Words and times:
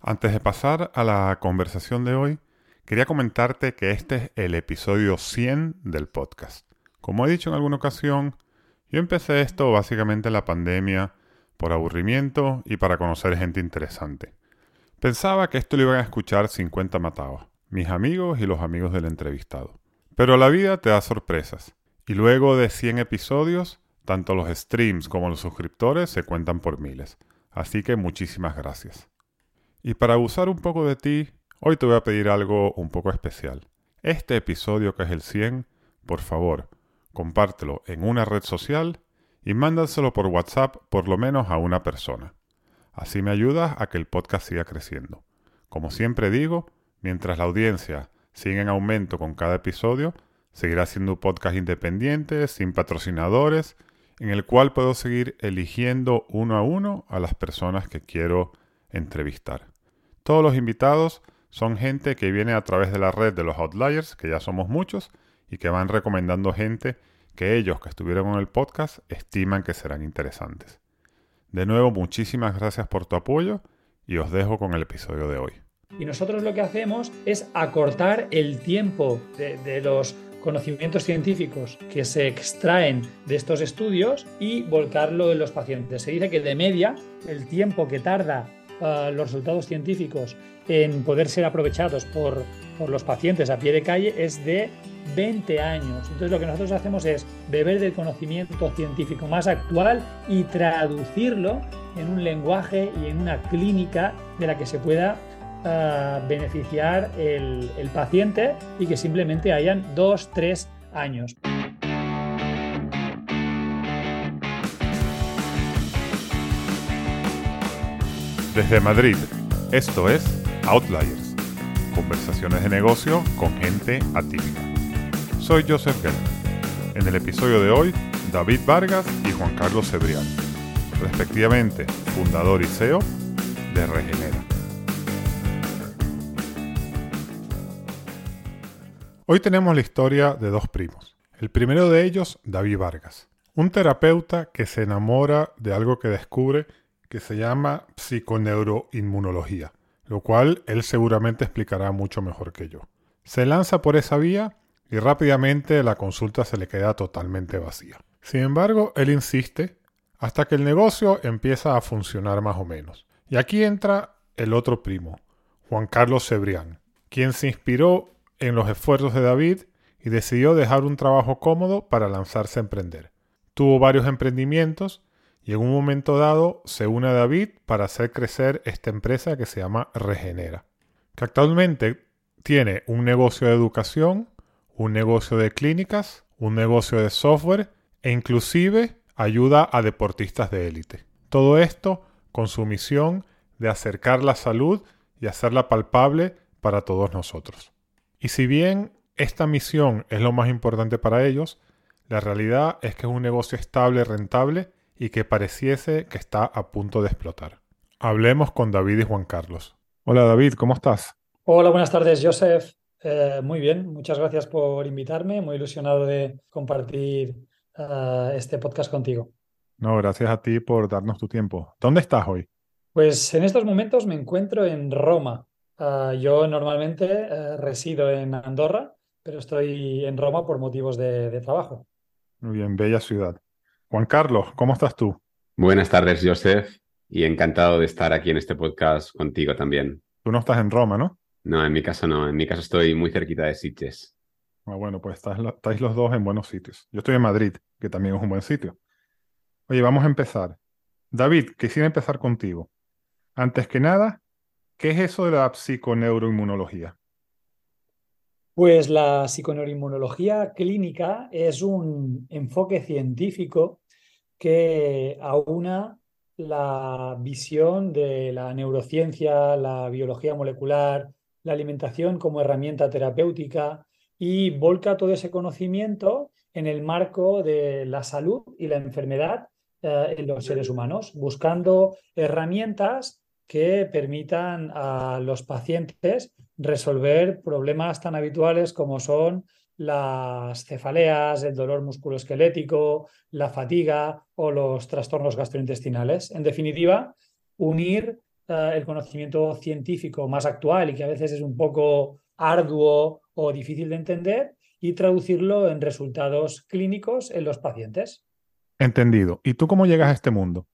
Antes 0.00 0.32
de 0.32 0.38
pasar 0.38 0.92
a 0.94 1.02
la 1.02 1.38
conversación 1.40 2.04
de 2.04 2.14
hoy, 2.14 2.38
quería 2.84 3.04
comentarte 3.04 3.74
que 3.74 3.90
este 3.90 4.16
es 4.16 4.30
el 4.36 4.54
episodio 4.54 5.18
100 5.18 5.74
del 5.82 6.06
podcast. 6.06 6.70
Como 7.00 7.26
he 7.26 7.30
dicho 7.30 7.50
en 7.50 7.56
alguna 7.56 7.76
ocasión, 7.76 8.36
yo 8.90 9.00
empecé 9.00 9.40
esto 9.40 9.72
básicamente 9.72 10.28
en 10.28 10.34
la 10.34 10.44
pandemia 10.44 11.14
por 11.56 11.72
aburrimiento 11.72 12.62
y 12.64 12.76
para 12.76 12.96
conocer 12.96 13.36
gente 13.36 13.58
interesante. 13.58 14.34
Pensaba 15.00 15.50
que 15.50 15.58
esto 15.58 15.76
lo 15.76 15.82
iban 15.82 15.96
a 15.96 16.02
escuchar 16.02 16.46
50 16.46 17.00
matados, 17.00 17.46
mis 17.68 17.88
amigos 17.88 18.38
y 18.38 18.46
los 18.46 18.60
amigos 18.60 18.92
del 18.92 19.04
entrevistado. 19.04 19.80
Pero 20.14 20.36
la 20.36 20.48
vida 20.48 20.80
te 20.80 20.90
da 20.90 21.00
sorpresas, 21.00 21.74
y 22.06 22.14
luego 22.14 22.56
de 22.56 22.70
100 22.70 22.98
episodios, 22.98 23.80
tanto 24.04 24.36
los 24.36 24.48
streams 24.56 25.08
como 25.08 25.28
los 25.28 25.40
suscriptores 25.40 26.08
se 26.08 26.22
cuentan 26.22 26.60
por 26.60 26.78
miles. 26.78 27.18
Así 27.50 27.82
que 27.82 27.96
muchísimas 27.96 28.56
gracias. 28.56 29.08
Y 29.82 29.94
para 29.94 30.14
abusar 30.14 30.48
un 30.48 30.58
poco 30.58 30.86
de 30.86 30.96
ti, 30.96 31.28
hoy 31.60 31.76
te 31.76 31.86
voy 31.86 31.94
a 31.94 32.02
pedir 32.02 32.28
algo 32.28 32.72
un 32.72 32.90
poco 32.90 33.10
especial. 33.10 33.68
Este 34.02 34.36
episodio 34.36 34.94
que 34.94 35.04
es 35.04 35.10
el 35.10 35.22
100, 35.22 35.66
por 36.04 36.20
favor, 36.20 36.68
compártelo 37.12 37.82
en 37.86 38.02
una 38.02 38.24
red 38.24 38.42
social 38.42 39.00
y 39.44 39.54
mándaselo 39.54 40.12
por 40.12 40.26
WhatsApp 40.26 40.76
por 40.88 41.08
lo 41.08 41.16
menos 41.16 41.48
a 41.50 41.58
una 41.58 41.82
persona. 41.82 42.34
Así 42.92 43.22
me 43.22 43.30
ayudas 43.30 43.76
a 43.78 43.86
que 43.88 43.98
el 43.98 44.06
podcast 44.06 44.48
siga 44.48 44.64
creciendo. 44.64 45.22
Como 45.68 45.90
siempre 45.90 46.30
digo, 46.30 46.66
mientras 47.00 47.38
la 47.38 47.44
audiencia 47.44 48.10
sigue 48.32 48.60
en 48.60 48.68
aumento 48.68 49.18
con 49.18 49.34
cada 49.34 49.54
episodio, 49.56 50.12
seguirá 50.52 50.86
siendo 50.86 51.12
un 51.12 51.18
podcast 51.18 51.54
independiente, 51.54 52.48
sin 52.48 52.72
patrocinadores, 52.72 53.76
en 54.18 54.30
el 54.30 54.44
cual 54.44 54.72
puedo 54.72 54.94
seguir 54.94 55.36
eligiendo 55.38 56.26
uno 56.28 56.56
a 56.56 56.62
uno 56.62 57.04
a 57.08 57.20
las 57.20 57.34
personas 57.34 57.88
que 57.88 58.00
quiero 58.00 58.52
entrevistar. 58.90 59.68
Todos 60.22 60.42
los 60.42 60.56
invitados 60.56 61.22
son 61.50 61.76
gente 61.76 62.16
que 62.16 62.30
viene 62.30 62.52
a 62.52 62.62
través 62.62 62.92
de 62.92 62.98
la 62.98 63.10
red 63.10 63.32
de 63.32 63.44
los 63.44 63.58
Outliers, 63.58 64.16
que 64.16 64.28
ya 64.28 64.40
somos 64.40 64.68
muchos, 64.68 65.10
y 65.50 65.58
que 65.58 65.70
van 65.70 65.88
recomendando 65.88 66.52
gente 66.52 66.96
que 67.34 67.56
ellos 67.56 67.80
que 67.80 67.88
estuvieron 67.88 68.28
en 68.32 68.38
el 68.40 68.48
podcast 68.48 68.98
estiman 69.08 69.62
que 69.62 69.74
serán 69.74 70.02
interesantes. 70.02 70.80
De 71.52 71.64
nuevo, 71.64 71.90
muchísimas 71.90 72.58
gracias 72.58 72.88
por 72.88 73.06
tu 73.06 73.16
apoyo 73.16 73.62
y 74.06 74.18
os 74.18 74.30
dejo 74.30 74.58
con 74.58 74.74
el 74.74 74.82
episodio 74.82 75.28
de 75.28 75.38
hoy. 75.38 75.52
Y 75.98 76.04
nosotros 76.04 76.42
lo 76.42 76.52
que 76.52 76.60
hacemos 76.60 77.10
es 77.24 77.48
acortar 77.54 78.28
el 78.30 78.58
tiempo 78.58 79.20
de, 79.38 79.56
de 79.58 79.80
los 79.80 80.14
conocimientos 80.42 81.04
científicos 81.04 81.78
que 81.90 82.04
se 82.04 82.26
extraen 82.26 83.02
de 83.26 83.36
estos 83.36 83.60
estudios 83.60 84.26
y 84.38 84.62
volcarlo 84.62 85.32
en 85.32 85.38
los 85.38 85.50
pacientes. 85.50 86.02
Se 86.02 86.10
dice 86.10 86.30
que 86.30 86.40
de 86.40 86.54
media 86.54 86.94
el 87.26 87.48
tiempo 87.48 87.88
que 87.88 88.00
tarda 88.00 88.48
uh, 88.80 89.12
los 89.12 89.32
resultados 89.32 89.66
científicos 89.66 90.36
en 90.68 91.02
poder 91.02 91.28
ser 91.28 91.44
aprovechados 91.44 92.04
por, 92.04 92.44
por, 92.78 92.90
los 92.90 93.02
pacientes 93.02 93.48
a 93.50 93.58
pie 93.58 93.72
de 93.72 93.82
calle 93.82 94.14
es 94.18 94.44
de 94.44 94.68
20 95.16 95.60
años. 95.60 96.06
Entonces 96.08 96.30
lo 96.30 96.38
que 96.38 96.46
nosotros 96.46 96.72
hacemos 96.72 97.04
es 97.06 97.26
beber 97.50 97.80
del 97.80 97.94
conocimiento 97.94 98.70
científico 98.76 99.26
más 99.26 99.46
actual 99.46 100.02
y 100.28 100.42
traducirlo 100.44 101.60
en 101.96 102.08
un 102.10 102.22
lenguaje 102.22 102.90
y 103.02 103.06
en 103.06 103.18
una 103.18 103.40
clínica 103.42 104.12
de 104.38 104.46
la 104.46 104.58
que 104.58 104.66
se 104.66 104.78
pueda 104.78 105.16
uh, 105.64 106.28
beneficiar 106.28 107.10
el, 107.18 107.70
el 107.78 107.88
paciente 107.88 108.54
y 108.78 108.86
que 108.86 108.96
simplemente 108.96 109.52
hayan 109.52 109.94
dos, 109.94 110.30
tres 110.34 110.68
años. 110.92 111.34
Desde 118.58 118.80
Madrid, 118.80 119.16
esto 119.70 120.08
es 120.08 120.24
Outliers, 120.66 121.36
conversaciones 121.94 122.60
de 122.64 122.68
negocio 122.68 123.22
con 123.36 123.56
gente 123.58 124.00
atípica. 124.14 124.60
Soy 125.38 125.64
Joseph 125.66 125.94
Geller. 126.02 126.96
En 126.96 127.06
el 127.06 127.14
episodio 127.14 127.62
de 127.62 127.70
hoy, 127.70 127.94
David 128.32 128.58
Vargas 128.66 129.06
y 129.24 129.30
Juan 129.30 129.54
Carlos 129.54 129.88
Cebrián, 129.88 130.26
respectivamente 131.00 131.86
fundador 132.16 132.60
y 132.60 132.64
CEO 132.64 132.98
de 133.74 133.86
Regenera. 133.86 134.44
Hoy 139.26 139.38
tenemos 139.38 139.72
la 139.72 139.82
historia 139.82 140.34
de 140.34 140.50
dos 140.50 140.66
primos. 140.66 141.16
El 141.38 141.50
primero 141.50 141.90
de 141.90 142.02
ellos, 142.02 142.40
David 142.42 142.78
Vargas, 142.78 143.28
un 143.54 143.70
terapeuta 143.70 144.46
que 144.52 144.66
se 144.66 144.82
enamora 144.82 145.52
de 145.58 145.72
algo 145.72 146.00
que 146.00 146.08
descubre 146.08 146.66
que 147.08 147.20
se 147.20 147.36
llama 147.36 147.86
psiconeuroinmunología, 147.96 149.72
lo 150.06 150.20
cual 150.20 150.62
él 150.66 150.82
seguramente 150.82 151.44
explicará 151.44 151.92
mucho 151.92 152.22
mejor 152.22 152.52
que 152.52 152.68
yo. 152.68 152.82
Se 153.24 153.46
lanza 153.46 153.82
por 153.82 153.96
esa 153.96 154.16
vía 154.16 154.56
y 154.90 154.98
rápidamente 154.98 155.82
la 155.82 155.96
consulta 155.96 156.44
se 156.44 156.56
le 156.56 156.68
queda 156.68 156.94
totalmente 156.94 157.58
vacía. 157.58 157.98
Sin 158.22 158.40
embargo, 158.40 158.92
él 158.96 159.10
insiste 159.10 159.78
hasta 160.18 160.46
que 160.46 160.56
el 160.56 160.64
negocio 160.64 161.20
empieza 161.22 161.76
a 161.76 161.80
funcionar 161.80 162.40
más 162.40 162.56
o 162.56 162.64
menos. 162.64 163.06
Y 163.28 163.36
aquí 163.36 163.62
entra 163.62 164.16
el 164.36 164.52
otro 164.52 164.82
primo, 164.82 165.20
Juan 165.68 165.86
Carlos 165.86 166.26
Cebrián, 166.26 166.80
quien 167.08 167.32
se 167.32 167.48
inspiró 167.48 168.10
en 168.38 168.54
los 168.54 168.68
esfuerzos 168.68 169.14
de 169.14 169.20
David 169.20 169.62
y 170.00 170.10
decidió 170.10 170.54
dejar 170.54 170.84
un 170.84 170.96
trabajo 170.96 171.38
cómodo 171.38 171.88
para 171.88 172.08
lanzarse 172.08 172.58
a 172.58 172.62
emprender. 172.62 173.12
Tuvo 173.54 173.78
varios 173.78 174.06
emprendimientos 174.06 175.02
y 175.48 175.54
en 175.54 175.60
un 175.60 175.72
momento 175.72 176.18
dado 176.18 176.60
se 176.66 176.86
une 176.86 177.08
a 177.08 177.14
David 177.14 177.48
para 177.64 177.86
hacer 177.86 178.12
crecer 178.12 178.60
esta 178.66 178.90
empresa 178.90 179.38
que 179.38 179.46
se 179.46 179.60
llama 179.60 179.88
Regenera, 179.94 180.66
que 181.14 181.24
actualmente 181.24 182.04
tiene 182.42 182.82
un 182.86 183.02
negocio 183.06 183.46
de 183.46 183.54
educación, 183.54 184.28
un 184.76 184.92
negocio 184.92 185.38
de 185.38 185.50
clínicas, 185.50 186.24
un 186.36 186.54
negocio 186.54 187.00
de 187.00 187.08
software 187.08 187.70
e 188.02 188.10
inclusive 188.10 188.98
ayuda 189.16 189.66
a 189.72 189.80
deportistas 189.80 190.50
de 190.50 190.68
élite. 190.68 191.06
Todo 191.30 191.56
esto 191.56 192.04
con 192.30 192.46
su 192.46 192.66
misión 192.66 193.24
de 193.56 193.70
acercar 193.70 194.22
la 194.22 194.34
salud 194.34 194.82
y 195.18 195.28
hacerla 195.28 195.70
palpable 195.70 196.36
para 196.60 196.82
todos 196.82 197.14
nosotros. 197.14 197.72
Y 198.20 198.28
si 198.28 198.46
bien 198.46 198.92
esta 199.16 199.46
misión 199.46 200.04
es 200.10 200.20
lo 200.20 200.30
más 200.30 200.50
importante 200.50 200.98
para 200.98 201.24
ellos, 201.24 201.58
la 202.06 202.20
realidad 202.20 202.78
es 202.82 202.94
que 202.94 203.06
es 203.06 203.10
un 203.10 203.22
negocio 203.22 203.56
estable 203.56 204.02
y 204.02 204.04
rentable 204.04 204.76
y 204.98 205.10
que 205.10 205.24
pareciese 205.24 206.06
que 206.06 206.18
está 206.18 206.44
a 206.44 206.70
punto 206.70 207.02
de 207.02 207.08
explotar. 207.08 207.60
Hablemos 207.98 208.52
con 208.52 208.70
David 208.70 209.00
y 209.00 209.04
Juan 209.04 209.24
Carlos. 209.24 209.76
Hola 210.04 210.24
David, 210.24 210.54
¿cómo 210.54 210.74
estás? 210.74 211.16
Hola, 211.44 211.70
buenas 211.70 211.90
tardes, 211.90 212.20
Joseph. 212.22 212.72
Eh, 213.02 213.40
muy 213.42 213.60
bien, 213.60 213.92
muchas 213.92 214.18
gracias 214.18 214.46
por 214.46 214.86
invitarme. 214.86 215.40
Muy 215.40 215.56
ilusionado 215.56 216.04
de 216.04 216.40
compartir 216.50 217.36
uh, 217.78 218.30
este 218.34 218.58
podcast 218.58 218.90
contigo. 218.90 219.30
No, 219.78 219.96
gracias 219.96 220.28
a 220.28 220.42
ti 220.42 220.60
por 220.60 220.88
darnos 220.88 221.18
tu 221.18 221.28
tiempo. 221.28 221.74
¿Dónde 221.80 222.00
estás 222.00 222.26
hoy? 222.26 222.48
Pues 222.92 223.32
en 223.34 223.44
estos 223.44 223.64
momentos 223.64 224.06
me 224.06 224.14
encuentro 224.14 224.64
en 224.64 224.90
Roma. 224.90 225.46
Uh, 225.78 226.12
yo 226.14 226.48
normalmente 226.48 227.06
uh, 227.06 227.56
resido 227.56 228.10
en 228.10 228.34
Andorra, 228.34 228.96
pero 229.22 229.38
estoy 229.38 230.04
en 230.04 230.16
Roma 230.16 230.44
por 230.44 230.58
motivos 230.58 230.96
de, 230.96 231.30
de 231.30 231.40
trabajo. 231.40 231.86
Muy 232.40 232.58
bien, 232.58 232.76
bella 232.76 233.00
ciudad. 233.00 233.40
Juan 233.90 234.04
Carlos, 234.04 234.52
¿cómo 234.54 234.74
estás 234.74 234.94
tú? 234.94 235.18
Buenas 235.56 235.88
tardes, 235.88 236.20
Joseph, 236.22 236.76
y 237.08 237.24
encantado 237.24 237.78
de 237.78 237.86
estar 237.86 238.12
aquí 238.12 238.28
en 238.28 238.36
este 238.36 238.54
podcast 238.54 239.16
contigo 239.16 239.56
también. 239.56 240.02
Tú 240.22 240.30
no 240.30 240.40
estás 240.40 240.58
en 240.58 240.70
Roma, 240.70 240.98
¿no? 240.98 241.18
No, 241.44 241.64
en 241.64 241.72
mi 241.72 241.82
caso 241.82 242.06
no, 242.06 242.28
en 242.28 242.36
mi 242.36 242.46
caso 242.46 242.60
estoy 242.60 242.94
muy 242.94 243.10
cerquita 243.10 243.44
de 243.44 243.54
Sitges. 243.54 244.14
Ah, 244.66 244.74
bueno, 244.74 245.00
pues 245.00 245.16
estás, 245.16 245.38
estáis 245.38 245.80
los 245.80 245.96
dos 245.96 246.12
en 246.12 246.22
buenos 246.22 246.48
sitios. 246.48 246.86
Yo 246.92 246.98
estoy 246.98 247.14
en 247.14 247.22
Madrid, 247.22 247.54
que 247.80 247.88
también 247.88 248.14
es 248.14 248.22
un 248.22 248.28
buen 248.28 248.42
sitio. 248.42 248.76
Oye, 249.68 249.80
vamos 249.80 250.04
a 250.04 250.06
empezar. 250.06 250.58
David, 251.10 251.52
quisiera 251.56 251.86
empezar 251.86 252.18
contigo. 252.18 252.70
Antes 253.34 253.68
que 253.68 253.80
nada, 253.80 254.20
¿qué 254.76 254.90
es 254.90 254.98
eso 254.98 255.24
de 255.24 255.30
la 255.30 255.50
psiconeuroinmunología? 255.54 256.94
Pues 258.58 258.90
la 258.90 259.28
psiconeuroinmunología 259.28 260.52
clínica 260.52 261.28
es 261.30 261.62
un 261.62 262.26
enfoque 262.28 262.80
científico 262.80 263.78
que 264.36 265.16
aúna 265.20 266.00
la 266.36 267.16
visión 267.20 267.92
de 267.92 268.32
la 268.32 268.52
neurociencia, 268.54 269.54
la 269.54 269.88
biología 269.90 270.34
molecular, 270.34 271.08
la 271.44 271.52
alimentación 271.52 272.18
como 272.18 272.40
herramienta 272.40 272.90
terapéutica 272.90 273.86
y 274.18 274.50
volca 274.50 274.96
todo 274.96 275.12
ese 275.12 275.30
conocimiento 275.30 276.32
en 276.52 276.66
el 276.66 276.82
marco 276.82 277.44
de 277.44 277.86
la 277.86 278.02
salud 278.02 278.42
y 278.58 278.66
la 278.66 278.78
enfermedad 278.78 279.50
eh, 279.82 280.16
en 280.18 280.26
los 280.26 280.44
seres 280.44 280.68
humanos, 280.68 281.12
buscando 281.14 281.96
herramientas 282.16 283.22
que 283.46 283.86
permitan 283.86 284.72
a 284.74 285.20
los 285.20 285.44
pacientes 285.44 286.34
resolver 286.58 287.40
problemas 287.42 288.00
tan 288.00 288.14
habituales 288.14 288.72
como 288.72 289.00
son 289.00 289.44
las 289.78 290.64
cefaleas, 290.64 291.44
el 291.44 291.54
dolor 291.54 291.82
musculoesquelético, 291.82 293.08
la 293.30 293.48
fatiga 293.48 294.24
o 294.34 294.50
los 294.50 294.88
trastornos 294.88 295.36
gastrointestinales. 295.36 296.32
En 296.32 296.42
definitiva, 296.42 297.14
unir 297.56 298.18
eh, 298.48 298.72
el 298.74 298.84
conocimiento 298.84 299.54
científico 299.54 300.28
más 300.28 300.46
actual 300.46 300.90
y 300.90 300.94
que 300.94 301.04
a 301.04 301.08
veces 301.08 301.32
es 301.32 301.40
un 301.40 301.56
poco 301.56 302.18
arduo 302.36 303.20
o 303.34 303.52
difícil 303.52 303.88
de 303.90 303.96
entender 303.96 304.54
y 304.80 304.94
traducirlo 304.94 305.68
en 305.70 305.80
resultados 305.80 306.62
clínicos 306.62 307.30
en 307.30 307.44
los 307.44 307.58
pacientes. 307.58 308.26
Entendido. 308.80 309.40
¿Y 309.44 309.54
tú 309.54 309.68
cómo 309.68 309.86
llegas 309.86 310.08
a 310.08 310.14
este 310.14 310.30
mundo? 310.30 310.66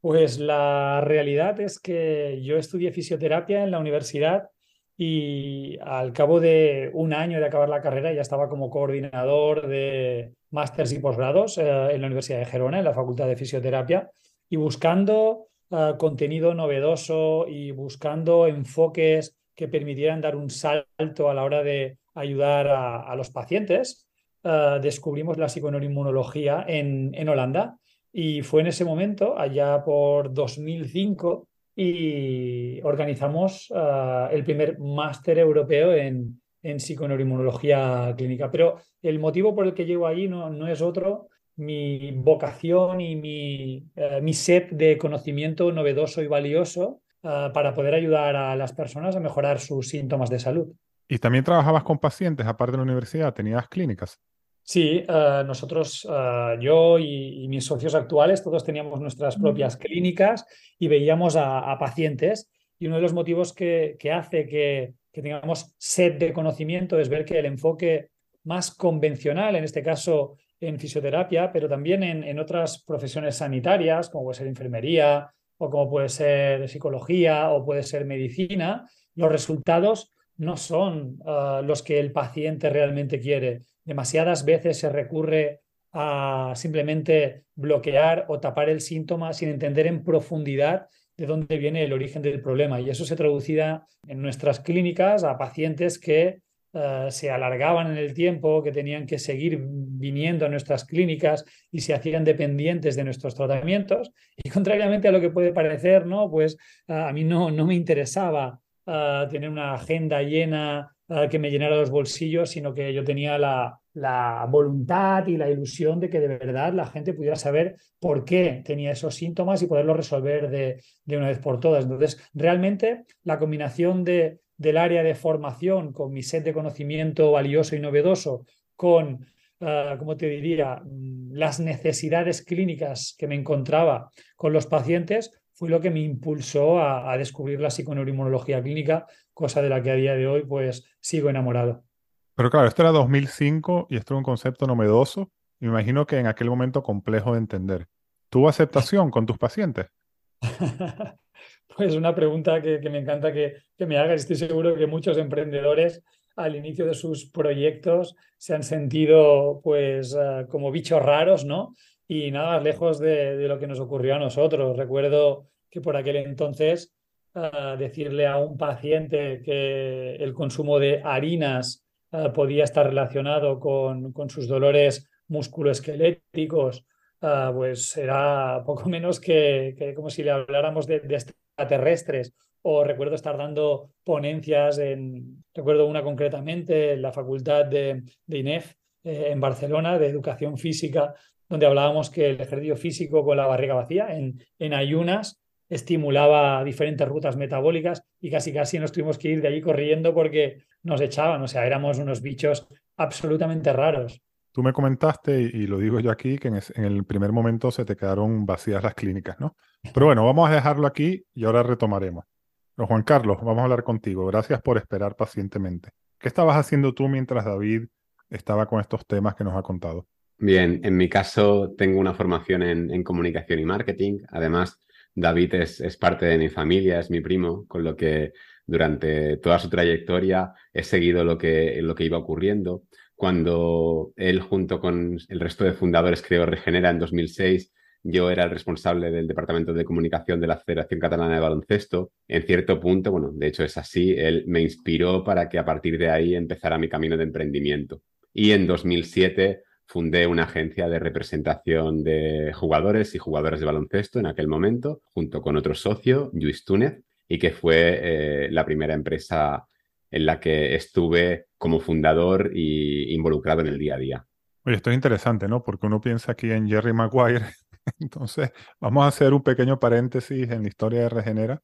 Pues 0.00 0.38
la 0.38 1.00
realidad 1.00 1.60
es 1.60 1.78
que 1.78 2.40
yo 2.42 2.56
estudié 2.56 2.92
fisioterapia 2.92 3.62
en 3.62 3.70
la 3.70 3.78
universidad 3.78 4.50
y 4.96 5.78
al 5.80 6.12
cabo 6.12 6.40
de 6.40 6.90
un 6.94 7.12
año 7.12 7.40
de 7.40 7.46
acabar 7.46 7.68
la 7.68 7.80
carrera 7.80 8.12
ya 8.12 8.20
estaba 8.20 8.48
como 8.48 8.70
coordinador 8.70 9.66
de 9.66 10.34
másters 10.50 10.92
y 10.92 10.98
posgrados 10.98 11.58
eh, 11.58 11.62
en 11.92 12.00
la 12.00 12.06
Universidad 12.06 12.38
de 12.38 12.44
Gerona, 12.44 12.78
en 12.78 12.84
la 12.84 12.94
Facultad 12.94 13.26
de 13.26 13.36
Fisioterapia, 13.36 14.10
y 14.48 14.56
buscando 14.56 15.48
eh, 15.70 15.94
contenido 15.98 16.54
novedoso 16.54 17.46
y 17.48 17.70
buscando 17.70 18.46
enfoques 18.46 19.36
que 19.54 19.68
permitieran 19.68 20.20
dar 20.20 20.36
un 20.36 20.50
salto 20.50 21.30
a 21.30 21.34
la 21.34 21.44
hora 21.44 21.62
de 21.62 21.98
ayudar 22.14 22.68
a, 22.68 23.14
los 23.16 23.30
pacientes, 23.30 24.06
eh, 24.44 24.78
descubrimos 24.82 25.38
la 25.38 25.48
psiconeuroinmunología 25.48 26.64
en, 26.68 27.14
en 27.14 27.28
Holanda 27.28 27.78
y 28.12 28.42
fue 28.42 28.60
en 28.60 28.66
ese 28.66 28.84
momento, 28.84 29.38
allá 29.38 29.82
por 29.82 30.32
2005, 30.34 31.48
y 31.74 32.80
organizamos 32.82 33.70
uh, 33.70 34.28
el 34.30 34.44
primer 34.44 34.78
máster 34.78 35.38
europeo 35.38 35.92
en, 35.94 36.40
en 36.62 36.78
clínica. 38.16 38.50
Pero 38.50 38.78
el 39.02 39.18
motivo 39.18 39.54
por 39.54 39.66
el 39.66 39.74
que 39.74 39.86
llego 39.86 40.06
allí 40.06 40.28
no, 40.28 40.50
no 40.50 40.68
es 40.68 40.82
otro, 40.82 41.28
mi 41.56 42.12
vocación 42.12 43.00
y 43.00 43.16
mi, 43.16 43.86
uh, 43.96 44.22
mi 44.22 44.32
de 44.70 44.98
conocimiento 44.98 45.72
novedoso 45.72 46.22
y 46.22 46.26
valioso 46.26 47.00
uh, 47.22 47.52
para 47.52 47.74
poder 47.74 47.94
ayudar 47.94 48.36
a 48.36 48.56
las 48.56 48.72
personas 48.72 49.16
a 49.16 49.20
mejorar 49.20 49.60
sus 49.60 49.88
síntomas 49.88 50.30
de 50.30 50.38
salud. 50.38 50.72
¿Y 51.08 51.18
también 51.18 51.44
trabajabas 51.44 51.82
con 51.82 51.98
pacientes 51.98 52.46
aparte 52.46 52.72
de 52.72 52.78
la 52.78 52.84
universidad? 52.84 53.34
¿Tenías 53.34 53.68
clínicas? 53.68 54.20
Sí, 54.64 55.04
uh, 55.08 55.44
nosotros, 55.44 56.04
uh, 56.04 56.58
yo 56.60 56.98
y, 56.98 57.44
y, 57.44 57.48
mis 57.48 57.64
socios 57.64 57.94
actuales, 57.94 58.42
todos 58.42 58.64
teníamos 58.64 59.00
nuestras 59.00 59.36
propias 59.36 59.76
clínicas 59.76 60.46
y 60.78 60.88
veíamos 60.88 61.34
a, 61.36 61.70
a 61.70 61.78
pacientes. 61.78 62.48
Y 62.78 62.86
uno 62.86 62.96
de 62.96 63.02
los 63.02 63.12
motivos 63.12 63.52
que, 63.52 63.96
que 63.98 64.12
hace 64.12 64.46
que, 64.46 64.94
que, 65.12 65.22
tengamos 65.22 65.74
sed 65.78 66.14
de 66.14 66.32
conocimiento 66.32 66.98
es 66.98 67.08
ver 67.08 67.24
que 67.24 67.38
el 67.38 67.46
enfoque 67.46 68.10
más 68.44 68.72
convencional, 68.74 69.56
en 69.56 69.64
este 69.64 69.82
caso 69.82 70.36
en 70.60 70.78
fisioterapia, 70.78 71.52
pero 71.52 71.68
también 71.68 72.04
en, 72.04 72.22
en 72.22 72.38
otras 72.38 72.84
profesiones 72.84 73.36
sanitarias, 73.36 74.10
como 74.10 74.24
puede 74.24 74.38
ser 74.38 74.46
enfermería 74.46 75.28
o 75.58 75.70
como 75.70 75.90
puede 75.90 76.08
ser 76.08 76.68
psicología 76.68 77.50
o 77.50 77.64
puede 77.64 77.82
ser 77.82 78.04
medicina, 78.04 78.88
los 79.14 79.30
resultados 79.30 80.12
no 80.42 80.56
son 80.56 81.20
uh, 81.20 81.62
los 81.62 81.84
que 81.84 82.00
el 82.00 82.10
paciente 82.10 82.68
realmente 82.68 83.20
quiere 83.20 83.60
demasiadas 83.84 84.44
veces 84.44 84.76
se 84.76 84.88
recurre 84.88 85.60
a 85.92 86.52
simplemente 86.56 87.44
bloquear 87.54 88.24
o 88.28 88.40
tapar 88.40 88.68
el 88.68 88.80
síntoma 88.80 89.32
sin 89.34 89.50
entender 89.50 89.86
en 89.86 90.02
profundidad 90.02 90.88
de 91.16 91.26
dónde 91.26 91.58
viene 91.58 91.84
el 91.84 91.92
origen 91.92 92.22
del 92.22 92.40
problema. 92.40 92.80
Y 92.80 92.90
eso 92.90 93.04
se 93.04 93.14
traducía 93.14 93.84
en 94.08 94.20
nuestras 94.20 94.58
clínicas 94.58 95.22
a 95.22 95.38
pacientes 95.38 96.00
que 96.00 96.40
uh, 96.72 97.08
se 97.08 97.30
alargaban 97.30 97.92
en 97.92 97.98
el 97.98 98.12
tiempo, 98.12 98.64
que 98.64 98.72
tenían 98.72 99.06
que 99.06 99.20
seguir 99.20 99.60
viniendo 99.62 100.44
a 100.44 100.48
nuestras 100.48 100.84
clínicas 100.84 101.44
y 101.70 101.82
se 101.82 101.94
hacían 101.94 102.24
dependientes 102.24 102.96
de 102.96 103.04
nuestros 103.04 103.36
tratamientos. 103.36 104.10
Y 104.42 104.50
contrariamente 104.50 105.06
a 105.06 105.12
lo 105.12 105.20
que 105.20 105.30
puede 105.30 105.52
parecer, 105.52 106.04
¿no? 106.04 106.28
Pues 106.28 106.56
uh, 106.88 106.94
a 106.94 107.12
mí 107.12 107.22
no, 107.22 107.52
no 107.52 107.64
me 107.64 107.76
interesaba 107.76 108.61
uh, 108.86 109.28
tener 109.28 109.48
una 109.48 109.74
agenda 109.74 110.22
llena 110.22 110.88
que 111.30 111.38
me 111.38 111.50
llenara 111.50 111.76
los 111.76 111.90
bolsillos, 111.90 112.48
sino 112.50 112.72
que 112.72 112.94
yo 112.94 113.04
tenía 113.04 113.36
la, 113.36 113.78
la, 113.94 114.46
voluntad 114.48 115.26
y 115.26 115.36
la 115.36 115.50
ilusión 115.50 116.00
de 116.00 116.08
que 116.08 116.20
de 116.20 116.28
verdad 116.28 116.72
la 116.72 116.86
gente 116.86 117.12
pudiera 117.12 117.36
saber 117.36 117.76
por 118.00 118.24
qué 118.24 118.62
tenía 118.64 118.92
esos 118.92 119.14
síntomas 119.14 119.62
y 119.62 119.66
poderlos 119.66 119.96
resolver 119.96 120.48
de, 120.48 120.80
de 121.04 121.16
una 121.16 121.28
vez 121.28 121.38
por 121.38 121.60
todas. 121.60 121.84
Entonces, 121.84 122.18
realmente 122.32 123.04
la 123.24 123.38
combinación 123.38 124.04
de, 124.04 124.40
del 124.56 124.78
área 124.78 125.02
de 125.02 125.14
formación 125.14 125.92
con 125.92 126.12
mi 126.12 126.22
set 126.22 126.44
de 126.44 126.54
conocimiento 126.54 127.32
valioso 127.32 127.76
y 127.76 127.80
novedoso, 127.80 128.46
con, 128.76 129.26
uh, 129.60 129.98
como 129.98 130.16
te 130.16 130.28
diría, 130.28 130.76
mm, 130.84 131.32
las 131.32 131.60
necesidades 131.60 132.42
clínicas 132.42 133.14
que 133.18 133.26
me 133.26 133.34
encontraba 133.34 134.10
con 134.36 134.52
los 134.52 134.66
pacientes, 134.66 135.32
fue 135.62 135.70
lo 135.70 135.80
que 135.80 135.92
me 135.92 136.00
impulsó 136.00 136.80
a, 136.80 137.12
a 137.12 137.16
descubrir 137.16 137.60
la 137.60 137.70
psiconeuroinmunología 137.70 138.60
clínica, 138.60 139.06
cosa 139.32 139.62
de 139.62 139.68
la 139.68 139.80
que 139.80 139.92
a 139.92 139.94
día 139.94 140.16
de 140.16 140.26
hoy 140.26 140.42
pues 140.44 140.84
sigo 140.98 141.30
enamorado. 141.30 141.84
Pero 142.34 142.50
claro, 142.50 142.66
esto 142.66 142.82
era 142.82 142.90
2005 142.90 143.86
y 143.88 143.96
esto 143.96 144.14
era 144.14 144.18
un 144.18 144.24
concepto 144.24 144.66
novedoso. 144.66 145.30
Me 145.60 145.68
imagino 145.68 146.04
que 146.04 146.18
en 146.18 146.26
aquel 146.26 146.50
momento 146.50 146.82
complejo 146.82 147.34
de 147.34 147.38
entender. 147.38 147.86
¿Tuvo 148.28 148.48
aceptación 148.48 149.12
con 149.12 149.24
tus 149.24 149.38
pacientes? 149.38 149.86
pues 151.76 151.94
una 151.94 152.12
pregunta 152.12 152.60
que, 152.60 152.80
que 152.80 152.90
me 152.90 152.98
encanta 152.98 153.32
que, 153.32 153.54
que, 153.78 153.86
me 153.86 153.98
hagas. 153.98 154.22
Estoy 154.22 154.34
seguro 154.34 154.74
que 154.74 154.88
muchos 154.88 155.16
emprendedores 155.16 156.02
al 156.34 156.56
inicio 156.56 156.86
de 156.86 156.94
sus 156.94 157.30
proyectos 157.30 158.16
se 158.36 158.52
han 158.52 158.64
sentido 158.64 159.60
pues 159.62 160.12
uh, 160.14 160.48
como 160.48 160.72
bichos 160.72 161.00
raros, 161.00 161.44
¿no? 161.44 161.76
Y 162.08 162.32
nada 162.32 162.56
más 162.56 162.64
lejos 162.64 162.98
de, 162.98 163.36
de, 163.36 163.46
lo 163.46 163.60
que 163.60 163.68
nos 163.68 163.78
ocurrió 163.78 164.16
a 164.16 164.18
nosotros. 164.18 164.76
Recuerdo 164.76 165.51
que 165.72 165.80
por 165.80 165.96
aquel 165.96 166.16
entonces 166.16 166.94
uh, 167.34 167.76
decirle 167.78 168.26
a 168.26 168.36
un 168.36 168.56
paciente 168.56 169.40
que 169.42 170.16
el 170.16 170.34
consumo 170.34 170.78
de 170.78 171.00
harinas 171.02 171.84
uh, 172.12 172.30
podía 172.32 172.62
estar 172.64 172.86
relacionado 172.86 173.58
con, 173.58 174.12
con 174.12 174.30
sus 174.30 174.46
dolores 174.46 175.08
musculoesqueléticos, 175.28 176.84
pues 177.54 177.96
era 177.96 178.62
poco 178.66 178.88
menos 178.88 179.20
que, 179.20 179.74
que, 179.78 179.94
como 179.94 180.10
si 180.10 180.22
le 180.24 180.32
habláramos 180.32 180.86
de, 180.86 181.00
de 181.00 181.14
extraterrestres. 181.14 182.34
O 182.62 182.84
recuerdo 182.84 183.14
estar 183.14 183.36
dando 183.36 183.90
ponencias 184.04 184.78
en, 184.78 185.44
recuerdo 185.54 185.86
una 185.86 186.02
concretamente, 186.02 186.92
en 186.92 187.02
la 187.02 187.12
facultad 187.12 187.66
de, 187.66 188.02
de 188.26 188.38
INEF 188.38 188.74
eh, 189.04 189.28
en 189.30 189.40
Barcelona, 189.40 189.98
de 189.98 190.08
educación 190.08 190.58
física, 190.58 191.14
donde 191.48 191.66
hablábamos 191.66 192.10
que 192.10 192.30
el 192.30 192.40
ejercicio 192.40 192.76
físico 192.76 193.24
con 193.24 193.36
la 193.36 193.46
barriga 193.46 193.74
vacía, 193.74 194.16
en, 194.16 194.40
en 194.58 194.74
ayunas, 194.74 195.41
estimulaba 195.72 196.62
diferentes 196.64 197.08
rutas 197.08 197.36
metabólicas 197.36 198.02
y 198.20 198.30
casi 198.30 198.52
casi 198.52 198.78
nos 198.78 198.92
tuvimos 198.92 199.16
que 199.16 199.28
ir 199.28 199.40
de 199.40 199.48
allí 199.48 199.62
corriendo 199.62 200.12
porque 200.12 200.64
nos 200.82 201.00
echaban, 201.00 201.40
o 201.40 201.48
sea, 201.48 201.66
éramos 201.66 201.98
unos 201.98 202.20
bichos 202.20 202.68
absolutamente 202.96 203.72
raros. 203.72 204.20
Tú 204.52 204.62
me 204.62 204.74
comentaste, 204.74 205.40
y 205.40 205.66
lo 205.66 205.78
digo 205.78 205.98
yo 205.98 206.10
aquí, 206.10 206.36
que 206.36 206.48
en, 206.48 206.60
en, 206.74 206.84
el 206.84 207.04
primer 207.04 207.32
momento 207.32 207.70
se 207.70 207.86
te 207.86 207.96
quedaron 207.96 208.44
vacías 208.44 208.82
las 208.82 208.94
clínicas, 208.94 209.40
¿no? 209.40 209.56
Pero 209.94 210.06
bueno, 210.06 210.26
vamos 210.26 210.50
a 210.50 210.54
dejarlo 210.54 210.86
aquí 210.86 211.24
y 211.32 211.44
ahora 211.46 211.62
retomaremos. 211.62 212.26
Pero 212.76 212.86
Juan 212.86 213.02
Carlos, 213.02 213.38
vamos 213.38 213.60
a 213.60 213.62
hablar 213.62 213.82
contigo. 213.82 214.26
Gracias 214.26 214.60
por 214.60 214.76
esperar 214.76 215.16
pacientemente. 215.16 215.88
¿Qué 216.18 216.28
estabas 216.28 216.58
haciendo 216.58 216.92
tú 216.92 217.08
mientras 217.08 217.46
David 217.46 217.84
estaba 218.28 218.66
con 218.66 218.78
estos 218.80 219.06
temas 219.06 219.34
que 219.34 219.44
nos 219.44 219.56
ha 219.56 219.62
contado? 219.62 220.06
Bien, 220.36 220.80
en 220.84 220.98
mi 220.98 221.08
caso 221.08 221.72
tengo 221.78 221.98
una 221.98 222.12
formación 222.12 222.62
en, 222.62 222.90
en 222.90 223.02
comunicación 223.02 223.58
y 223.58 223.64
marketing. 223.64 224.18
Además, 224.28 224.78
David 225.14 225.54
es, 225.54 225.96
parte 225.96 226.26
de 226.26 226.38
mi 226.38 226.48
familia, 226.48 227.00
es 227.00 227.10
mi 227.10 227.20
primo, 227.20 227.66
con 227.66 227.84
lo 227.84 227.96
que 227.96 228.32
durante 228.66 229.36
toda 229.38 229.58
su 229.58 229.68
trayectoria 229.68 230.52
he 230.72 230.82
seguido 230.82 231.24
lo 231.24 231.36
que, 231.36 231.80
lo 231.82 231.94
que 231.94 232.04
iba 232.04 232.18
ocurriendo. 232.18 232.84
Cuando 233.14 234.12
él 234.16 234.40
junto 234.40 234.80
con 234.80 235.18
el 235.28 235.40
resto 235.40 235.64
de 235.64 235.72
fundadores 235.72 236.22
creó 236.22 236.46
Regenera 236.46 236.90
en 236.90 236.98
2006, 236.98 237.72
yo 238.04 238.30
era 238.30 238.44
el 238.44 238.50
responsable 238.50 239.10
del 239.10 239.28
departamento 239.28 239.72
de 239.72 239.84
comunicación 239.84 240.40
de 240.40 240.48
la 240.48 240.56
Federación 240.56 240.98
Catalana 240.98 241.34
de 241.34 241.40
Baloncesto. 241.40 242.10
En 242.26 242.42
cierto 242.42 242.80
punto, 242.80 243.12
bueno, 243.12 243.30
de 243.32 243.46
hecho 243.46 243.62
es 243.62 243.76
así, 243.76 244.12
él 244.12 244.44
me 244.48 244.60
inspiró 244.60 245.22
para 245.22 245.48
que 245.48 245.58
a 245.58 245.64
partir 245.64 245.98
de 245.98 246.10
ahí 246.10 246.34
empezara 246.34 246.78
mi 246.78 246.88
camino 246.88 247.16
de 247.16 247.24
emprendimiento. 247.24 248.02
Y 248.32 248.52
en 248.52 248.66
2007 248.66 249.62
fundé 249.92 250.26
una 250.26 250.44
agencia 250.44 250.88
de 250.88 250.98
representación 250.98 252.02
de 252.02 252.54
jugadores 252.54 253.14
y 253.14 253.18
jugadoras 253.18 253.60
de 253.60 253.66
baloncesto 253.66 254.18
en 254.18 254.24
aquel 254.24 254.48
momento, 254.48 255.02
junto 255.12 255.42
con 255.42 255.54
otro 255.54 255.74
socio, 255.74 256.30
Luis 256.32 256.64
Túnez, 256.64 257.02
y 257.28 257.38
que 257.38 257.50
fue 257.50 258.00
eh, 258.02 258.48
la 258.50 258.64
primera 258.64 258.94
empresa 258.94 259.66
en 260.10 260.24
la 260.24 260.40
que 260.40 260.74
estuve 260.74 261.48
como 261.58 261.78
fundador 261.78 262.52
y 262.54 263.12
involucrado 263.12 263.60
en 263.60 263.66
el 263.66 263.78
día 263.78 263.96
a 263.96 263.98
día. 263.98 264.26
Oye, 264.64 264.76
esto 264.76 264.88
es 264.88 264.94
interesante, 264.94 265.46
¿no? 265.46 265.62
Porque 265.62 265.86
uno 265.86 266.00
piensa 266.00 266.32
aquí 266.32 266.50
en 266.50 266.66
Jerry 266.66 266.94
Maguire. 266.94 267.44
Entonces, 268.00 268.50
vamos 268.80 269.04
a 269.04 269.08
hacer 269.08 269.34
un 269.34 269.42
pequeño 269.42 269.78
paréntesis 269.78 270.50
en 270.50 270.62
la 270.62 270.68
historia 270.68 271.00
de 271.00 271.08
Regenera 271.10 271.62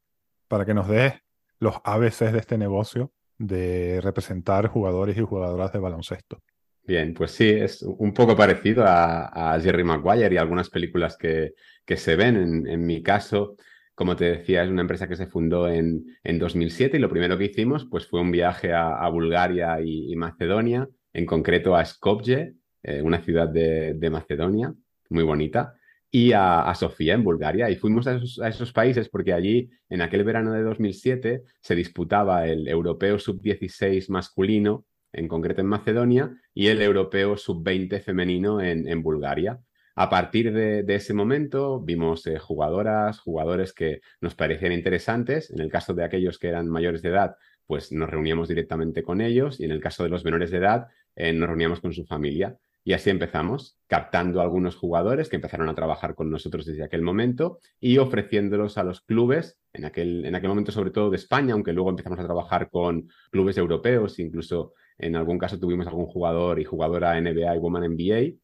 para 0.49 0.67
que 0.67 0.75
nos 0.75 0.87
des 0.87 1.15
los 1.61 1.77
ABCs 1.83 2.33
de 2.33 2.39
este 2.39 2.59
negocio 2.59 3.11
de 3.39 4.03
representar 4.03 4.67
jugadores 4.67 5.17
y 5.17 5.23
jugadoras 5.23 5.73
de 5.73 5.79
baloncesto. 5.79 6.43
Bien, 6.89 7.13
pues 7.13 7.33
sí, 7.33 7.51
es 7.51 7.83
un 7.83 8.15
poco 8.15 8.35
parecido 8.35 8.83
a, 8.87 9.59
Jerry 9.63 9.85
Maguire 9.85 10.35
y 10.35 10.39
algunas 10.39 10.71
películas 10.71 11.19
que, 11.19 11.53
que 11.85 11.99
se 11.99 12.17
ven. 12.17 12.67
En, 12.67 12.87
mi 12.87 13.03
caso, 13.03 13.57
como 13.95 14.17
te 14.17 14.25
decía, 14.25 14.65
es 14.65 14.71
una 14.71 14.81
empresa 14.81 15.07
que 15.07 15.15
se 15.15 15.27
fundó 15.27 15.69
en, 15.69 16.07
en 16.25 16.39
2007 16.39 16.97
y 16.97 17.01
lo 17.01 17.11
primero 17.11 17.37
que 17.37 17.45
hicimos 17.45 17.87
pues, 17.91 18.07
fue 18.07 18.23
un 18.23 18.31
viaje 18.31 18.73
a, 18.73 19.07
Bulgaria 19.11 19.79
y, 19.85 20.17
Macedonia, 20.17 20.89
en 21.13 21.27
concreto 21.27 21.77
a 21.77 21.85
Skopje, 21.85 22.55
eh, 22.83 23.03
una 23.03 23.21
ciudad 23.21 23.49
de, 23.49 23.93
de, 23.93 24.09
Macedonia, 24.09 24.73
muy 25.11 25.25
bonita, 25.25 25.75
y 26.11 26.33
a, 26.33 26.73
Sofía, 26.75 27.13
en 27.13 27.23
Bulgaria. 27.23 27.69
Y 27.69 27.77
fuimos 27.77 28.07
a 28.07 28.17
esos, 28.17 28.41
a 28.41 28.49
esos, 28.49 28.73
países 28.73 29.11
porque 29.11 29.35
allí, 29.35 29.69
en 29.91 30.01
aquel 30.01 30.25
verano 30.25 30.55
de 30.55 30.63
2007, 30.63 31.43
se 31.61 31.75
disputaba 31.75 32.47
el 32.47 32.67
Europeo 32.67 33.19
Sub-16 33.19 34.09
masculino 34.09 34.87
en 35.13 35.29
concreto 35.29 35.61
en 35.61 35.67
Macedonia, 35.67 36.37
y 36.55 36.69
el 36.69 36.83
europeo 36.83 37.37
sub-20 37.37 38.01
femenino 38.03 38.61
en, 38.61 39.03
Bulgaria. 39.03 39.61
A 39.95 40.09
partir 40.11 40.53
de, 40.53 40.85
ese 40.95 41.15
momento 41.15 41.81
vimos 41.81 42.27
eh, 42.27 42.39
jugadoras, 42.39 43.19
jugadores 43.19 43.73
que 43.73 44.01
nos 44.21 44.35
parecían 44.35 44.73
interesantes. 44.73 45.51
En 45.51 45.61
el 45.61 45.71
caso 45.71 45.95
de 45.95 46.05
aquellos 46.05 46.39
que 46.39 46.49
eran 46.49 46.69
mayores 46.69 47.03
de 47.03 47.09
edad, 47.09 47.37
pues 47.67 47.93
nos 47.93 48.09
reuníamos 48.09 48.49
directamente 48.49 49.03
con 49.03 49.21
ellos 49.21 49.61
y 49.61 49.65
en 49.65 49.73
el 49.73 49.81
caso 49.81 50.03
de 50.03 50.09
los 50.09 50.25
menores 50.25 50.51
de 50.51 50.59
edad, 50.59 50.89
eh, 51.17 51.33
nos 51.33 51.49
reuníamos 51.49 51.81
con 51.81 51.93
su 51.93 52.05
familia. 52.07 52.59
Y 52.89 52.95
así 52.95 53.11
empezamos, 53.11 53.79
captando 53.87 54.41
algunos 54.41 54.75
jugadores 54.75 55.29
que 55.29 55.37
empezaron 55.37 55.69
a 55.69 55.75
trabajar 55.75 56.15
con 56.15 56.31
nosotros 56.31 56.65
desde 56.65 56.85
aquel 56.85 57.03
momento 57.03 57.61
y 57.79 57.99
ofreciéndolos 57.99 58.79
a 58.79 58.83
los 58.85 59.03
clubes, 59.03 59.59
en 59.75 59.85
aquel, 59.85 60.25
en 60.25 60.35
aquel 60.35 60.49
momento 60.49 60.73
sobre 60.73 60.91
todo 60.91 61.11
de 61.11 61.17
España, 61.17 61.53
aunque 61.53 61.75
luego 61.75 61.91
empezamos 61.91 62.19
a 62.19 62.25
trabajar 62.25 62.71
con 62.71 63.11
clubes 63.31 63.59
europeos, 63.59 64.19
incluso 64.19 64.73
en 64.99 65.17
algún 65.17 65.39
caso 65.39 65.59
tuvimos 65.59 65.87
algún 65.87 66.07
jugador 66.07 66.61
y 66.61 66.65
jugadora 66.65 67.21
NBA 67.21 67.57
y 67.57 67.59
Woman 67.59 67.95
NBA 67.95 68.37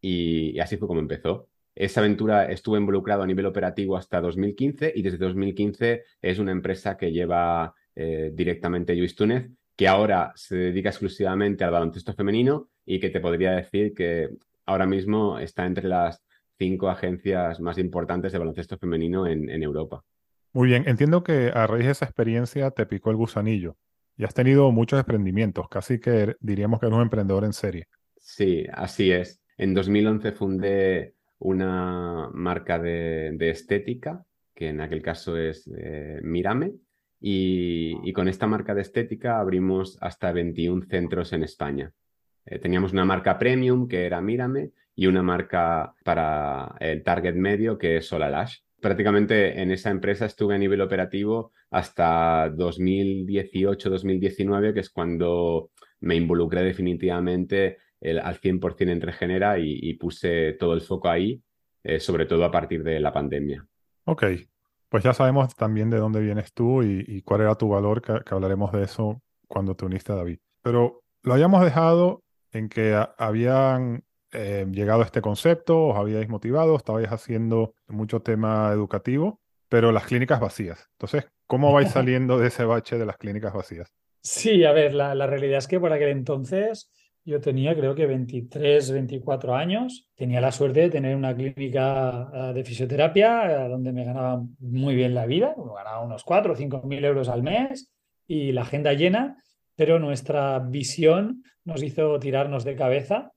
y, 0.00 0.58
así 0.58 0.76
fue 0.76 0.88
como 0.88 1.00
empezó. 1.00 1.48
Esa 1.74 2.00
aventura 2.00 2.50
estuvo 2.50 2.76
involucrado 2.76 3.22
a 3.22 3.26
nivel 3.26 3.46
operativo 3.46 3.96
hasta 3.96 4.20
2015 4.20 4.92
y 4.94 5.02
desde 5.02 5.18
2015 5.18 6.04
es 6.20 6.38
una 6.38 6.52
empresa 6.52 6.96
que 6.96 7.12
lleva 7.12 7.74
eh, 7.94 8.30
directamente 8.34 8.94
Luis 8.94 9.14
Túnez, 9.14 9.50
que 9.74 9.88
ahora 9.88 10.32
se 10.34 10.56
dedica 10.56 10.90
exclusivamente 10.90 11.64
al 11.64 11.70
baloncesto 11.70 12.12
femenino 12.12 12.68
y 12.84 13.00
que 13.00 13.10
te 13.10 13.20
podría 13.20 13.52
decir 13.52 13.94
que 13.94 14.28
ahora 14.66 14.86
mismo 14.86 15.38
está 15.38 15.64
entre 15.64 15.88
las 15.88 16.22
cinco 16.58 16.90
agencias 16.90 17.58
más 17.60 17.78
importantes 17.78 18.32
de 18.32 18.38
baloncesto 18.38 18.76
femenino 18.76 19.26
en 19.26 19.62
Europa. 19.62 20.04
Muy 20.54 20.68
bien, 20.68 20.84
entiendo 20.86 21.24
que 21.24 21.50
a 21.54 21.66
raíz 21.66 21.86
de 21.86 21.92
esa 21.92 22.04
experiencia 22.04 22.70
te 22.70 22.84
picó 22.84 23.10
el 23.10 23.16
gusanillo. 23.16 23.76
Y 24.16 24.24
has 24.24 24.34
tenido 24.34 24.70
muchos 24.72 24.98
emprendimientos, 24.98 25.68
casi 25.68 25.98
que 25.98 26.36
diríamos 26.40 26.80
que 26.80 26.86
eres 26.86 26.96
un 26.96 27.02
emprendedor 27.02 27.44
en 27.44 27.52
serie. 27.52 27.88
Sí, 28.16 28.66
así 28.72 29.10
es. 29.10 29.42
En 29.56 29.74
2011 29.74 30.32
fundé 30.32 31.14
una 31.38 32.28
marca 32.32 32.78
de, 32.78 33.36
estética, 33.50 34.24
que 34.54 34.68
en 34.68 34.80
aquel 34.80 35.02
caso 35.02 35.36
es 35.36 35.68
eh, 35.76 36.20
Mirame, 36.22 36.74
y, 37.20 38.12
con 38.12 38.28
esta 38.28 38.46
marca 38.46 38.74
de 38.74 38.82
estética 38.82 39.38
abrimos 39.38 39.96
hasta 40.00 40.32
21 40.32 40.86
centros 40.88 41.32
en 41.32 41.44
España. 41.44 41.92
Eh, 42.44 42.58
teníamos 42.58 42.92
una 42.92 43.04
marca 43.04 43.38
premium, 43.38 43.86
que 43.86 44.06
era 44.06 44.20
Mírame, 44.20 44.72
y 44.94 45.06
una 45.06 45.22
marca 45.22 45.94
para 46.04 46.74
el 46.80 47.02
target 47.02 47.34
medio, 47.34 47.78
que 47.78 47.96
es 47.96 48.06
Solalash 48.06 48.58
prácticamente 48.82 49.62
en 49.62 49.70
esa 49.70 49.88
empresa 49.90 50.26
estuve 50.26 50.56
a 50.56 50.58
nivel 50.58 50.82
operativo 50.82 51.52
hasta 51.70 52.50
2018-2019, 52.50 54.74
que 54.74 54.80
es 54.80 54.90
cuando 54.90 55.70
me 56.00 56.16
involucré 56.16 56.64
definitivamente 56.64 57.78
al 58.22 58.40
100% 58.40 58.90
en 58.90 59.00
Regenera 59.00 59.56
y, 59.58 59.94
puse 59.94 60.54
todo 60.54 60.74
el 60.74 60.80
foco 60.80 61.08
ahí, 61.08 61.40
eh, 61.84 62.00
sobre 62.00 62.26
todo 62.26 62.44
a 62.44 62.50
partir 62.50 62.82
de 62.82 62.98
la 62.98 63.12
pandemia. 63.12 63.64
Ok, 64.04 64.24
pues 64.88 65.04
ya 65.04 65.14
sabemos 65.14 65.54
también 65.54 65.88
de 65.88 65.98
dónde 65.98 66.18
vienes 66.20 66.52
tú 66.52 66.82
y, 66.82 67.22
cuál 67.22 67.42
era 67.42 67.54
tu 67.54 67.68
valor, 67.68 68.02
que, 68.02 68.34
hablaremos 68.34 68.72
de 68.72 68.82
eso 68.82 69.22
cuando 69.46 69.76
te 69.76 69.84
uniste 69.84 70.10
a 70.10 70.16
David. 70.16 70.40
Pero 70.60 71.04
lo 71.22 71.34
habíamos 71.34 71.62
dejado 71.62 72.24
en 72.50 72.68
que 72.68 73.00
habían 73.16 74.02
eh, 74.32 74.66
llegado 74.70 75.02
a 75.02 75.04
este 75.04 75.20
concepto, 75.20 75.88
os 75.88 75.96
habíais 75.96 76.28
motivado, 76.28 76.76
estabais 76.76 77.10
haciendo 77.12 77.74
mucho 77.86 78.20
tema 78.20 78.70
educativo, 78.72 79.40
pero 79.68 79.92
las 79.92 80.04
clínicas 80.04 80.40
vacías. 80.40 80.88
Entonces, 80.92 81.26
¿cómo 81.46 81.72
vais 81.72 81.90
saliendo 81.92 82.38
de 82.38 82.48
ese 82.48 82.64
bache 82.64 82.98
de 82.98 83.06
las 83.06 83.16
clínicas 83.16 83.52
vacías? 83.52 83.92
Sí, 84.22 84.64
a 84.64 84.72
ver, 84.72 84.94
la, 84.94 85.26
realidad 85.26 85.58
es 85.58 85.66
que 85.66 85.80
por 85.80 85.92
aquel 85.92 86.10
entonces 86.10 86.90
yo 87.24 87.40
tenía 87.40 87.74
creo 87.74 87.94
que 87.94 88.06
23, 88.06 88.90
24 88.90 89.54
años. 89.54 90.08
Tenía 90.14 90.40
la 90.40 90.52
suerte 90.52 90.80
de 90.80 90.90
tener 90.90 91.16
una 91.16 91.34
clínica 91.34 92.30
eh, 92.32 92.52
de 92.54 92.64
fisioterapia 92.64 93.66
eh, 93.66 93.68
donde 93.68 93.92
me 93.92 94.04
ganaba 94.04 94.42
muy 94.60 94.94
bien 94.94 95.14
la 95.14 95.26
vida. 95.26 95.54
ganaba 95.56 96.00
unos 96.00 96.24
4 96.24 96.52
o 96.52 96.56
5 96.56 96.82
mil 96.82 97.04
euros 97.04 97.28
al 97.28 97.42
mes 97.42 97.92
y 98.26 98.52
la 98.52 98.62
agenda 98.62 98.92
llena, 98.92 99.42
pero 99.76 99.98
nuestra 99.98 100.58
visión 100.58 101.42
nos 101.64 101.82
hizo 101.82 102.18
tirarnos 102.18 102.64
de 102.64 102.76
cabeza 102.76 103.32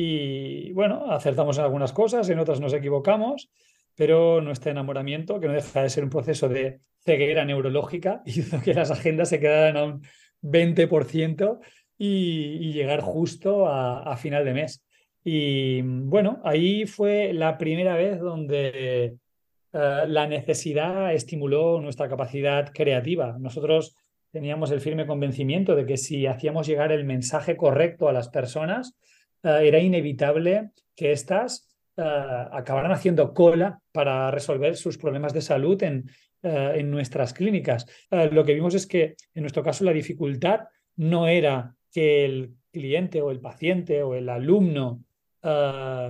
y 0.00 0.72
bueno, 0.74 1.10
acertamos 1.10 1.58
en 1.58 1.64
algunas 1.64 1.92
cosas, 1.92 2.28
en 2.30 2.38
otras 2.38 2.60
nos 2.60 2.72
equivocamos, 2.72 3.50
pero 3.96 4.40
nuestro 4.40 4.70
enamoramiento, 4.70 5.40
que 5.40 5.48
no 5.48 5.54
deja 5.54 5.82
de 5.82 5.90
ser 5.90 6.04
un 6.04 6.10
proceso 6.10 6.48
de 6.48 6.78
ceguera 7.00 7.44
neurológica, 7.44 8.22
hizo 8.26 8.62
que 8.62 8.74
las 8.74 8.92
agendas 8.92 9.28
se 9.28 9.40
quedaran 9.40 9.76
a 9.76 9.84
un 9.86 10.02
20% 10.40 11.58
y, 11.98 12.70
llegar 12.70 13.00
justo 13.00 13.66
a, 13.66 14.16
final 14.16 14.44
de 14.44 14.54
mes. 14.54 14.86
Y 15.24 15.82
bueno, 15.82 16.40
ahí 16.44 16.86
fue 16.86 17.32
la 17.32 17.58
primera 17.58 17.96
vez 17.96 18.20
donde 18.20 19.16
eh, 19.72 20.04
la 20.06 20.28
necesidad 20.28 21.12
estimuló 21.12 21.80
nuestra 21.80 22.08
capacidad 22.08 22.70
creativa. 22.72 23.36
Nosotros 23.40 23.96
teníamos 24.30 24.70
el 24.70 24.80
firme 24.80 25.08
convencimiento 25.08 25.74
de 25.74 25.86
que 25.86 25.96
si 25.96 26.28
hacíamos 26.28 26.68
llegar 26.68 26.92
el 26.92 27.04
mensaje 27.04 27.56
correcto 27.56 28.08
a 28.08 28.12
las 28.12 28.28
personas, 28.28 28.96
eh, 29.42 29.60
era 29.68 29.78
inevitable 29.78 30.70
que 30.94 31.12
éstas 31.12 31.68
eh, 31.96 32.02
acabaran 32.02 32.92
haciendo 32.92 33.32
cola 33.32 33.80
para 33.92 34.30
resolver 34.30 34.76
sus 34.76 34.98
problemas 34.98 35.32
de 35.32 35.42
salud 35.42 35.80
en, 35.82 36.10
eh, 36.42 36.72
en 36.76 36.90
nuestras 36.90 37.32
clínicas. 37.32 37.86
lo 38.10 38.44
que 38.44 38.54
vimos 38.54 38.74
es 38.74 38.86
que 38.86 39.16
en 39.34 39.42
nuestro 39.42 39.62
caso 39.62 39.84
la 39.84 39.92
dificultad 39.92 40.60
no 40.96 41.28
era 41.28 41.74
que 41.92 42.24
el 42.24 42.54
cliente 42.72 43.22
o 43.22 43.30
el 43.30 43.40
paciente 43.40 44.02
o 44.02 44.14
el 44.14 44.28
alumno 44.28 45.04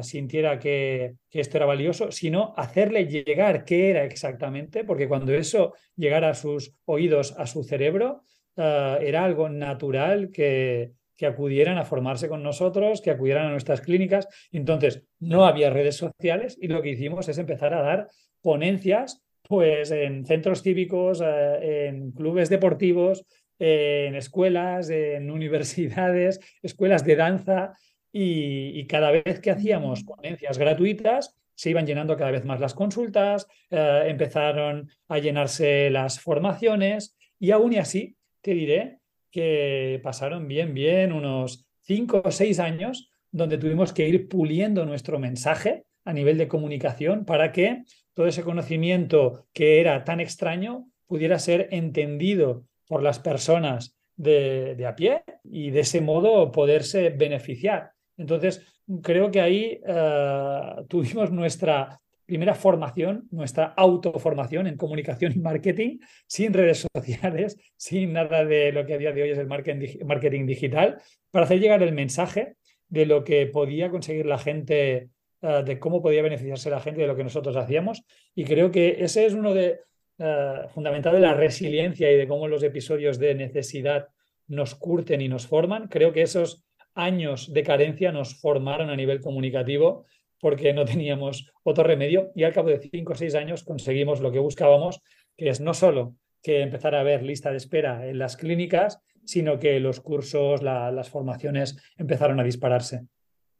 sintiera 0.03 0.59
que, 0.59 1.15
esto 1.31 1.59
era 1.59 1.67
valioso, 1.67 2.11
sino 2.11 2.55
hacerle 2.57 3.07
llegar 3.07 3.65
qué 3.65 3.91
era 3.91 4.05
exactamente, 4.05 4.83
porque 4.83 5.07
cuando 5.07 5.33
eso 5.33 5.75
llegara 5.95 6.31
a 6.31 6.35
sus 6.35 6.75
oídos, 6.87 7.35
a 7.39 7.47
su 7.47 7.63
cerebro, 7.63 8.23
era 8.57 9.25
algo 9.25 9.49
natural 9.49 10.31
que, 10.33 10.93
que 11.19 11.27
acudieran 11.27 11.77
a 11.77 11.85
formarse 11.85 12.29
con 12.29 12.43
nosotros, 12.43 13.03
que 13.03 13.11
acudieran 13.11 13.47
a 13.47 13.51
nuestras 13.51 13.81
clínicas. 13.81 14.29
Entonces, 14.53 15.03
no 15.19 15.45
había 15.45 15.69
redes 15.69 15.97
sociales 15.97 16.57
y 16.59 16.69
lo 16.69 16.81
que 16.81 16.91
hicimos 16.91 17.29
es 17.29 17.37
empezar 17.39 17.75
a 17.75 17.83
dar 17.83 18.09
ponencias 18.41 19.23
pues 19.43 19.91
en 19.91 20.25
centros 20.27 20.63
cívicos, 20.63 21.21
eh, 21.25 21.89
en 21.89 22.13
clubes 22.13 22.49
deportivos, 22.51 23.25
en 23.59 24.15
escuelas, 24.15 24.91
en 24.91 25.31
universidades, 25.39 26.39
escuelas 26.63 27.05
de 27.05 27.17
danza 27.17 27.75
y, 28.13 28.87
cada 28.87 29.11
vez 29.11 29.41
que 29.41 29.51
hacíamos 29.51 30.05
ponencias 30.05 30.57
gratuitas 30.57 31.35
se 31.55 31.71
iban 31.71 31.87
llenando 31.87 32.17
cada 32.17 32.31
vez 32.31 32.45
más 32.45 32.61
las 32.61 32.73
consultas, 32.75 33.49
eh, 33.71 34.05
empezaron 34.07 34.89
a 35.09 35.19
llenarse 35.19 35.91
las 35.91 36.21
formaciones 36.21 37.17
y 37.41 37.51
aún 37.51 37.73
y 37.73 37.79
así 37.79 38.17
te 38.41 38.53
diré 38.53 38.98
que 39.31 40.01
pasaron 40.03 40.49
bien, 40.49 40.75
bien 40.75 41.13
unos 41.13 41.67
cinco 41.83 42.23
o 42.25 42.31
seis 42.31 42.59
años 42.59 43.11
donde 43.31 43.59
tuvimos 43.59 43.93
que 43.93 44.09
ir 44.09 44.29
puliendo 44.29 44.85
nuestro 44.85 45.19
mensaje 45.19 45.85
a 46.05 46.13
nivel 46.13 46.39
de 46.39 46.49
comunicación 46.49 47.25
para 47.25 47.53
que 47.53 47.85
todo 48.15 48.27
ese 48.27 48.43
conocimiento 48.43 49.47
que 49.53 49.81
era 49.81 50.05
tan 50.05 50.21
extraño 50.21 50.89
pudiera 51.07 51.39
ser 51.39 51.69
entendido 51.71 52.65
por 52.87 53.03
las 53.03 53.19
personas 53.19 53.97
de, 54.17 54.85
a 54.87 54.97
pie 54.97 55.23
y 55.45 55.71
de 55.71 55.81
ese 55.81 56.01
modo 56.01 56.51
poderse 56.51 57.11
beneficiar. 57.11 57.93
Entonces, 58.17 58.67
creo 59.03 59.31
que 59.31 59.41
ahí 59.41 59.81
eh, 59.87 60.61
tuvimos 60.89 61.31
nuestra 61.31 62.01
primera 62.29 62.55
formación, 62.55 63.27
nuestra 63.31 63.73
autoformación 63.75 64.67
en 64.67 64.77
comunicación 64.77 65.33
y 65.35 65.39
marketing, 65.39 65.99
sin 66.27 66.53
redes 66.53 66.87
sociales, 66.95 67.57
sin 67.79 68.13
nada 68.13 68.45
de 68.45 68.71
lo 68.71 68.85
que 68.85 68.93
a 68.93 68.99
día 68.99 69.13
de 69.13 69.23
hoy 69.23 69.31
es 69.31 69.39
el 69.39 69.47
marketing 69.47 70.45
digital, 70.45 71.01
para 71.31 71.47
hacer 71.47 71.59
llegar 71.59 71.83
el 71.83 71.95
mensaje 71.95 72.57
de 72.87 73.07
lo 73.07 73.25
que 73.25 73.47
podía 73.47 73.89
conseguir 73.89 74.27
la 74.27 74.37
gente, 74.37 75.09
eh, 75.41 75.63
de 75.65 75.79
cómo 75.79 76.03
podía 76.03 76.21
beneficiarse 76.21 76.69
la 76.69 76.81
gente 76.81 77.01
de 77.01 77.07
lo 77.07 77.17
que 77.17 77.25
nosotros 77.25 77.57
hacíamos. 77.57 78.05
Y 78.35 78.45
creo 78.45 78.71
que 78.71 79.03
ese 79.03 79.25
es 79.25 79.33
uno 79.33 79.55
de 79.55 79.81
uh, 80.19 80.69
fundamental 80.69 81.15
de 81.15 81.21
la 81.21 81.33
resiliencia 81.33 82.13
y 82.13 82.17
de 82.19 82.29
cómo 82.29 82.47
los 82.47 82.63
episodios 82.63 83.19
de 83.19 83.35
necesidad 83.35 84.09
nos 84.49 84.75
curten 84.75 85.23
y 85.23 85.29
nos 85.29 85.47
forman. 85.47 85.89
Creo 85.89 86.13
que 86.13 86.21
esos 86.21 86.67
años 86.95 87.55
de 87.55 87.63
carencia 87.63 88.13
nos 88.13 88.39
formaron 88.39 88.91
a 88.91 88.97
nivel 88.97 89.23
comunicativo 89.23 90.05
porque 90.41 90.73
no 90.73 90.85
teníamos 90.85 91.51
otro 91.63 91.85
remedio 91.85 92.31
y 92.35 92.45
al 92.45 92.53
cabo 92.53 92.69
de 92.69 92.79
cinco 92.79 93.13
o 93.13 93.17
seis 93.17 93.35
años 93.35 93.65
conseguimos 93.65 94.21
lo 94.21 94.33
que 94.33 94.39
buscábamos, 94.39 95.03
que 95.37 95.49
es 95.49 95.61
no 95.61 95.75
solo 95.75 96.15
que 96.43 96.63
empezar 96.63 96.95
a 96.95 97.03
ver 97.03 97.23
lista 97.23 97.51
de 97.51 97.57
espera 97.57 98.07
en 98.07 98.19
las 98.19 98.37
clínicas, 98.37 99.01
sino 99.25 99.59
que 99.59 99.79
los 99.81 100.01
cursos, 100.01 100.63
las 100.63 101.11
formaciones 101.11 101.77
empezaron 101.97 102.41
a 102.41 102.45
dispararse. 102.45 103.03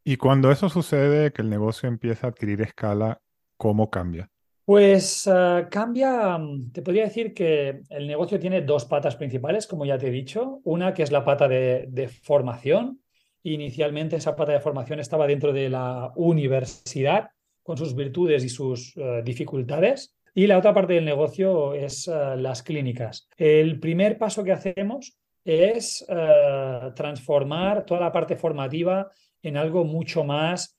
Y 0.05 0.17
cuando 0.17 0.51
eso 0.51 0.69
sucede, 0.69 1.33
que 1.33 1.43
el 1.43 1.51
negocio 1.51 1.89
empieza 1.89 2.27
a 2.27 2.31
adquirir 2.31 2.63
escala, 2.63 3.21
¿cómo 3.57 3.91
cambia? 3.91 4.31
Pues 4.65 5.27
uh, 5.27 5.69
cambia, 5.71 6.39
te 6.73 6.83
podría 6.83 7.05
decir 7.05 7.35
que 7.35 7.83
el 7.91 8.07
negocio 8.07 8.39
tiene 8.39 8.63
dos 8.63 8.85
patas 8.85 9.17
principales, 9.17 9.67
como 9.67 9.85
ya 9.85 9.99
te 9.99 10.09
he 10.09 10.11
dicho. 10.11 10.61
Una 10.65 10.95
que 10.95 11.03
es 11.03 11.11
la 11.11 11.25
pata 11.25 11.49
de, 11.49 11.87
de 11.89 12.09
formación, 12.09 13.01
Inicialmente 13.43 14.17
esa 14.17 14.35
pata 14.35 14.53
de 14.53 14.61
formación 14.61 15.01
estaba 15.01 15.27
dentro 15.27 15.53
de 15.53 15.69
la 15.69 16.13
universidad, 16.17 17.31
con 17.63 17.77
sus 17.77 17.95
virtudes 17.95 18.45
y 18.45 18.49
sus 18.49 18.97
uh, 18.97 19.23
dificultades. 19.23 20.15
Y 20.35 20.47
la 20.47 20.59
otra 20.59 20.73
parte 20.73 20.95
del 20.95 21.05
negocio 21.05 21.75
es 21.75 22.09
uh, 22.09 22.37
las 22.37 22.63
clínicas. 22.63 23.29
El 23.37 23.79
primer 23.79 24.19
paso 24.19 24.43
que 24.43 24.53
hacemos 24.53 25.19
es 25.45 26.07
uh, 26.09 26.95
transformar 26.95 27.85
toda 27.85 28.01
la 28.01 28.13
parte 28.13 28.37
formativa 28.37 29.11
en 29.43 29.57
algo 29.57 29.85
mucho 29.85 30.25
más 30.25 30.75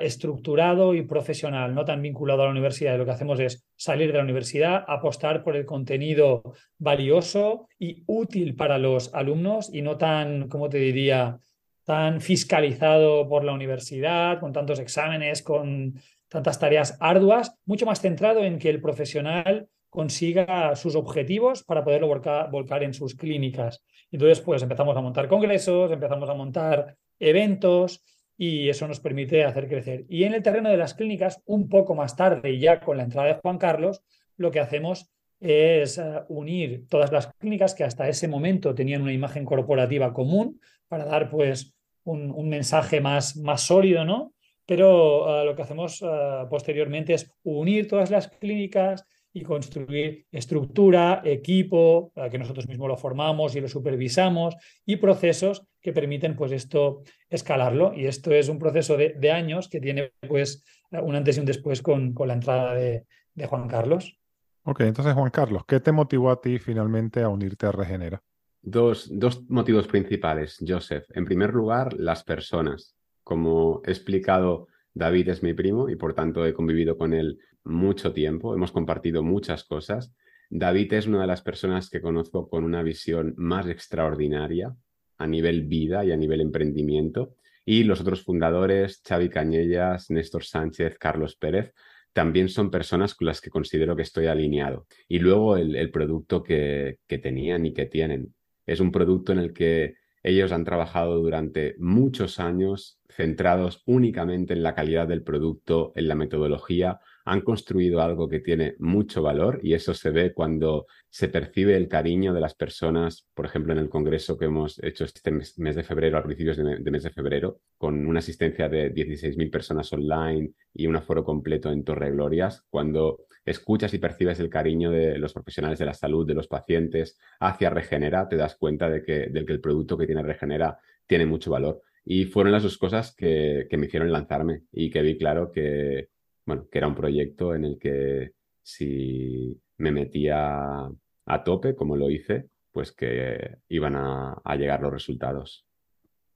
estructurado 0.00 0.94
y 0.94 1.02
profesional, 1.02 1.74
no 1.74 1.84
tan 1.84 2.00
vinculado 2.00 2.40
a 2.40 2.44
la 2.46 2.50
universidad. 2.50 2.96
Lo 2.96 3.04
que 3.04 3.10
hacemos 3.10 3.38
es 3.40 3.66
salir 3.76 4.10
de 4.10 4.16
la 4.16 4.24
universidad, 4.24 4.84
apostar 4.88 5.44
por 5.44 5.54
el 5.54 5.66
contenido 5.66 6.54
valioso 6.78 7.68
y 7.78 8.02
útil 8.06 8.56
para 8.56 8.78
los 8.78 9.12
alumnos 9.12 9.68
y 9.70 9.82
no 9.82 9.98
tan, 9.98 10.48
como 10.48 10.70
te 10.70 10.78
diría, 10.78 11.38
tan 11.86 12.20
fiscalizado 12.20 13.28
por 13.28 13.44
la 13.44 13.52
universidad, 13.52 14.40
con 14.40 14.52
tantos 14.52 14.80
exámenes, 14.80 15.40
con 15.40 15.94
tantas 16.28 16.58
tareas 16.58 16.98
arduas, 17.00 17.56
mucho 17.64 17.86
más 17.86 18.00
centrado 18.00 18.44
en 18.44 18.58
que 18.58 18.68
el 18.68 18.80
profesional 18.80 19.68
consiga 19.88 20.74
sus 20.74 20.96
objetivos 20.96 21.62
para 21.62 21.84
poderlo 21.84 22.08
volcar, 22.08 22.82
en 22.82 22.92
sus 22.92 23.14
clínicas. 23.14 23.84
Entonces, 24.10 24.40
pues 24.40 24.62
empezamos 24.62 24.96
a 24.96 25.00
montar 25.00 25.28
congresos, 25.28 25.92
empezamos 25.92 26.28
a 26.28 26.34
montar 26.34 26.96
eventos 27.20 28.04
y 28.36 28.68
eso 28.68 28.88
nos 28.88 28.98
permite 28.98 29.44
hacer 29.44 29.68
crecer. 29.68 30.04
Y 30.08 30.24
en 30.24 30.34
el 30.34 30.42
terreno 30.42 30.68
de 30.68 30.76
las 30.76 30.94
clínicas, 30.94 31.40
un 31.46 31.68
poco 31.68 31.94
más 31.94 32.16
tarde, 32.16 32.58
ya 32.58 32.80
con 32.80 32.96
la 32.96 33.04
entrada 33.04 33.28
de 33.28 33.40
Juan 33.40 33.58
Carlos, 33.58 34.02
lo 34.36 34.50
que 34.50 34.58
hacemos 34.58 35.12
es 35.38 35.98
eh, 35.98 36.22
unir 36.28 36.88
todas 36.88 37.12
las 37.12 37.28
clínicas 37.38 37.74
que 37.74 37.84
hasta 37.84 38.08
ese 38.08 38.26
momento 38.26 38.74
tenían 38.74 39.02
una 39.02 39.12
imagen 39.12 39.44
corporativa 39.44 40.12
común 40.12 40.60
para 40.88 41.04
dar 41.04 41.30
pues 41.30 41.75
un, 42.06 42.48
mensaje 42.48 43.00
más, 43.00 43.36
más 43.36 43.62
sólido, 43.62 44.04
¿no? 44.04 44.32
Pero 44.64 45.28
ah, 45.28 45.44
lo 45.44 45.54
que 45.54 45.62
hacemos 45.62 46.02
ah, 46.02 46.46
posteriormente 46.48 47.14
es 47.14 47.30
unir 47.42 47.88
todas 47.88 48.10
las 48.10 48.28
clínicas 48.28 49.04
y 49.32 49.42
construir 49.42 50.24
estructura, 50.32 51.20
equipo, 51.22 52.10
que 52.30 52.38
nosotros 52.38 52.66
mismos 52.66 52.88
lo 52.88 52.96
formamos 52.96 53.54
y 53.54 53.60
lo 53.60 53.68
supervisamos, 53.68 54.56
y 54.86 54.96
procesos 54.96 55.66
que 55.82 55.92
permiten 55.92 56.34
pues 56.36 56.52
esto 56.52 57.02
escalarlo. 57.28 57.92
Y 57.94 58.06
esto 58.06 58.32
es 58.32 58.48
un 58.48 58.58
proceso 58.58 58.96
de, 58.96 59.30
años 59.30 59.68
que 59.68 59.78
tiene 59.78 60.12
pues 60.26 60.64
un 60.90 61.14
antes 61.14 61.36
y 61.36 61.40
un 61.40 61.46
después 61.46 61.82
con, 61.82 62.14
con 62.14 62.28
la 62.28 62.34
entrada 62.34 62.74
de, 62.74 63.04
de 63.34 63.46
Juan 63.46 63.68
Carlos. 63.68 64.18
Ok, 64.62 64.80
entonces 64.80 65.12
Juan 65.12 65.30
Carlos, 65.30 65.64
¿qué 65.68 65.80
te 65.80 65.92
motivó 65.92 66.30
a 66.30 66.40
ti 66.40 66.58
finalmente 66.58 67.22
a 67.22 67.28
unirte 67.28 67.66
a 67.66 67.72
Regenera? 67.72 68.22
Dos, 68.68 69.12
motivos 69.48 69.86
principales, 69.86 70.58
Joseph. 70.66 71.04
En 71.14 71.24
primer 71.24 71.54
lugar, 71.54 71.94
las 71.94 72.24
personas. 72.24 72.96
Como 73.22 73.80
he 73.86 73.90
explicado, 73.90 74.66
David 74.92 75.28
es 75.28 75.44
mi 75.44 75.54
primo 75.54 75.88
y 75.88 75.94
por 75.94 76.14
tanto 76.14 76.44
he 76.44 76.52
convivido 76.52 76.98
con 76.98 77.14
él 77.14 77.38
mucho 77.62 78.12
tiempo, 78.12 78.56
hemos 78.56 78.72
compartido 78.72 79.22
muchas 79.22 79.62
cosas. 79.62 80.12
David 80.50 80.94
es 80.94 81.06
una 81.06 81.20
de 81.20 81.28
las 81.28 81.42
personas 81.42 81.88
que 81.88 82.00
conozco 82.00 82.48
con 82.48 82.64
una 82.64 82.82
visión 82.82 83.34
más 83.36 83.68
extraordinaria 83.68 84.74
a 85.16 85.28
nivel 85.28 85.62
vida 85.62 86.04
y 86.04 86.10
a 86.10 86.16
nivel 86.16 86.40
emprendimiento. 86.40 87.36
Y 87.64 87.84
los 87.84 88.00
otros 88.00 88.24
fundadores, 88.24 89.00
Xavi 89.06 89.28
Cañellas, 89.28 90.10
Néstor 90.10 90.42
Sánchez, 90.42 90.98
Carlos 90.98 91.36
Pérez, 91.36 91.72
también 92.12 92.48
son 92.48 92.72
personas 92.72 93.14
con 93.14 93.26
las 93.26 93.40
que 93.40 93.50
considero 93.50 93.94
que 93.94 94.02
estoy 94.02 94.26
alineado. 94.26 94.88
Y 95.06 95.20
luego 95.20 95.56
el, 95.56 95.88
producto 95.92 96.42
que 96.42 96.98
tenían 97.06 97.64
y 97.64 97.72
que 97.72 97.86
tienen. 97.86 98.34
Es 98.66 98.80
un 98.80 98.92
producto 98.92 99.32
en 99.32 99.38
el 99.38 99.52
que 99.52 99.94
ellos 100.22 100.52
han 100.52 100.64
trabajado 100.64 101.18
durante 101.18 101.76
muchos 101.78 102.40
años 102.40 103.00
centrados 103.08 103.82
únicamente 103.86 104.52
en 104.52 104.62
la 104.62 104.74
calidad 104.74 105.06
del 105.06 105.22
producto, 105.22 105.92
en 105.94 106.08
la 106.08 106.16
metodología, 106.16 107.00
han 107.26 107.40
construido 107.40 108.00
algo 108.00 108.28
que 108.28 108.38
tiene 108.38 108.76
mucho 108.78 109.20
valor 109.20 109.58
y 109.62 109.74
eso 109.74 109.92
se 109.94 110.10
ve 110.10 110.32
cuando 110.32 110.86
se 111.10 111.28
percibe 111.28 111.76
el 111.76 111.88
cariño 111.88 112.32
de 112.32 112.40
las 112.40 112.54
personas, 112.54 113.28
por 113.34 113.46
ejemplo, 113.46 113.72
en 113.72 113.80
el 113.80 113.88
congreso 113.88 114.38
que 114.38 114.44
hemos 114.44 114.82
hecho 114.82 115.04
este 115.04 115.32
mes, 115.32 115.56
de 115.56 115.82
febrero, 115.82 116.18
a 116.18 116.22
principios 116.22 116.56
de, 116.56 116.90
mes 116.90 117.02
de 117.02 117.10
febrero, 117.10 117.58
con 117.76 118.06
una 118.06 118.20
asistencia 118.20 118.68
de 118.68 118.94
16.000 118.94 119.50
personas 119.50 119.92
online 119.92 120.52
y 120.72 120.86
un 120.86 120.94
aforo 120.94 121.24
completo 121.24 121.72
en 121.72 121.82
Torre 121.82 122.12
Glorias, 122.12 122.64
cuando 122.70 123.26
escuchas 123.44 123.92
y 123.92 123.98
percibes 123.98 124.38
el 124.38 124.48
cariño 124.48 124.92
de 124.92 125.18
los 125.18 125.32
profesionales 125.32 125.80
de 125.80 125.86
la 125.86 125.94
salud, 125.94 126.26
de 126.26 126.34
los 126.34 126.46
pacientes 126.46 127.18
hacia 127.40 127.70
Regenera, 127.70 128.28
te 128.28 128.36
das 128.36 128.54
cuenta 128.54 128.88
de 128.88 129.02
que, 129.02 129.32
que 129.32 129.52
el 129.52 129.60
producto 129.60 129.98
que 129.98 130.06
tiene 130.06 130.22
Regenera 130.22 130.78
tiene 131.08 131.26
mucho 131.26 131.50
valor. 131.50 131.82
Y 132.04 132.26
fueron 132.26 132.52
las 132.52 132.62
dos 132.62 132.78
cosas 132.78 133.12
que, 133.16 133.66
me 133.72 133.86
hicieron 133.86 134.12
lanzarme 134.12 134.62
y 134.70 134.90
que 134.90 135.02
vi 135.02 135.18
claro 135.18 135.50
que, 135.50 136.08
bueno, 136.46 136.66
que 136.70 136.78
era 136.78 136.88
un 136.88 136.94
proyecto 136.94 137.54
en 137.54 137.64
el 137.64 137.78
que 137.78 138.32
si 138.62 139.60
me 139.78 139.90
metía 139.90 140.88
a 141.26 141.44
tope, 141.44 141.74
como 141.74 141.96
lo 141.96 142.10
hice, 142.10 142.48
pues 142.72 142.92
que 142.92 143.58
iban 143.68 143.96
a, 143.96 144.40
llegar 144.56 144.80
los 144.80 144.92
resultados. 144.92 145.66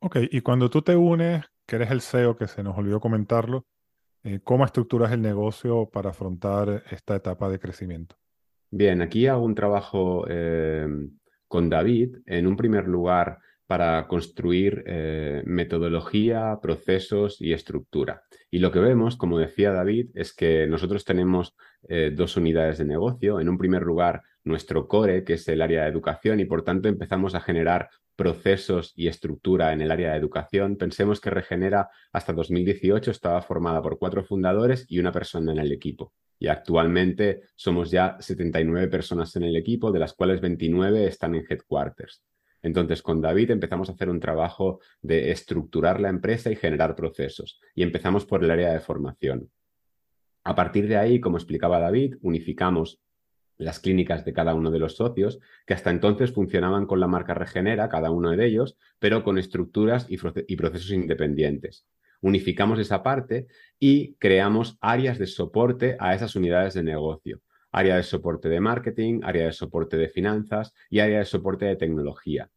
Ok, 0.01 0.17
y 0.31 0.41
cuando 0.41 0.69
tú 0.69 0.83
te 0.83 0.97
unes, 0.97 1.45
que 1.67 1.77
eres 1.77 1.91
el 1.91 2.01
CEO, 2.01 2.37
que 2.37 2.49
se 2.49 2.63
nos 2.63 2.77
olvidó 2.77 3.01
comentarlo, 3.01 3.67
eh, 4.23 4.41
¿Cómo 4.45 4.65
estructuras 4.65 5.13
el 5.13 5.23
negocio 5.23 5.89
para 5.91 6.11
afrontar 6.11 6.85
esta 6.91 7.17
etapa 7.17 7.49
de 7.49 7.59
crecimiento? 7.59 8.17
Bien, 8.71 9.01
aquí 9.01 9.27
hago 9.27 9.43
un 9.43 9.55
trabajo 9.55 10.27
eh, 10.29 10.87
con 11.49 11.71
David. 11.71 12.19
En 12.27 12.47
un 12.47 12.57
primer 12.57 12.87
lugar, 12.87 13.39
para 13.71 14.09
construir 14.09 14.83
eh, 14.85 15.45
metodología, 15.47 16.59
procesos 16.61 17.41
y 17.41 17.53
estructura. 17.53 18.25
Y 18.51 18.59
lo 18.59 18.73
que 18.73 18.81
vemos, 18.81 19.15
como 19.15 19.39
decía 19.39 19.71
David, 19.71 20.09
es 20.15 20.35
que 20.35 20.67
nosotros 20.67 21.05
tenemos 21.05 21.55
dos 22.13 22.37
unidades 22.37 22.79
de 22.79 22.85
negocio. 22.85 23.41
En 23.41 23.49
un 23.49 23.57
primer 23.57 23.83
lugar, 23.83 24.23
nuestro 24.43 24.89
core, 24.89 25.23
que 25.25 25.35
es 25.35 25.47
el 25.49 25.63
área 25.63 25.85
de 25.85 25.89
educación, 25.89 26.41
y 26.41 26.45
por 26.45 26.63
tanto 26.63 26.89
empezamos 26.89 27.35
a 27.35 27.41
generar 27.41 27.91
procesos 28.17 28.93
y 28.97 29.09
estructura 29.09 29.73
en 29.73 29.81
el 29.81 29.91
área 29.91 30.11
de 30.11 30.19
educación. 30.19 30.77
Pensemos 30.77 31.21
que 31.21 31.31
Regenera 31.31 31.89
hasta 32.13 32.33
2018 32.33 33.13
estaba 33.13 33.41
formada 33.41 33.81
por 33.81 33.99
cuatro 33.99 34.25
fundadores 34.25 34.85
y 34.89 34.99
una 34.99 35.13
persona 35.13 35.53
en 35.53 35.59
el 35.59 35.73
equipo. 35.73 36.13
Y 36.39 36.49
actualmente 36.49 37.43
somos 37.55 37.91
ya 37.91 38.17
79 38.21 38.89
personas 38.89 39.37
en 39.37 39.45
el 39.45 39.57
equipo, 39.57 39.93
de 39.93 40.01
las 40.01 40.13
cuales 40.13 40.41
29 40.41 41.07
están 41.07 41.35
en 41.35 41.47
headquarters. 41.49 42.23
Entonces, 42.63 43.03
con 43.03 43.21
David 43.21 43.51
empezamos 43.51 43.89
a 43.89 43.93
hacer 43.93 44.09
un 44.11 44.21
trabajo 44.21 44.81
de 45.03 45.31
estructurar 45.31 46.01
la 46.01 46.09
empresa 46.09 46.51
y 46.51 46.57
generar 46.57 46.95
procesos. 46.95 47.61
Y 47.75 47.83
empezamos 47.83 48.27
por 48.27 48.45
el 48.45 48.51
área 48.51 48.73
de 48.73 48.81
formación. 48.81 49.51
A 50.45 50.55
partir 50.55 50.89
de 50.89 50.97
ahí, 50.97 51.21
como 51.21 51.37
explicaba 51.37 51.79
David, 51.79 52.17
unificamos 52.23 53.01
las 53.61 53.79
clínicas 53.79 54.25
de 54.25 54.33
cada 54.33 54.55
uno 54.55 54.71
de 54.71 54.79
los 54.79 54.97
socios, 54.97 55.39
que 55.67 55.75
hasta 55.75 55.91
entonces 55.91 56.33
funcionaban 56.33 56.87
con 56.87 56.99
la 56.99 57.07
marca 57.07 57.35
Regenera, 57.35 57.91
cada 57.91 58.11
uno 58.11 58.31
de 58.31 58.47
ellos, 58.47 58.77
pero 58.99 59.23
con 59.23 59.39
estructuras 59.39 60.07
y, 60.09 60.17
procesos 60.57 60.91
independientes. 60.91 61.87
Unificamos 62.23 62.79
esa 62.79 63.03
parte 63.03 63.49
y 63.79 64.15
creamos 64.15 64.79
áreas 64.81 65.19
de 65.19 65.27
soporte 65.27 65.97
a 66.01 66.15
esas 66.15 66.37
unidades 66.37 66.75
de 66.75 66.83
negocio. 66.83 67.41
Área 67.73 67.97
de 67.97 68.03
soporte 68.03 68.49
de 68.49 68.61
marketing, 68.61 69.21
área 69.23 69.47
de 69.47 69.53
soporte 69.53 69.97
de 69.97 70.09
finanzas 70.09 70.75
y 70.89 71.01
área 71.01 71.19
de 71.19 71.25
soporte 71.25 71.65
de 71.67 71.77
tecnología. 71.77 72.51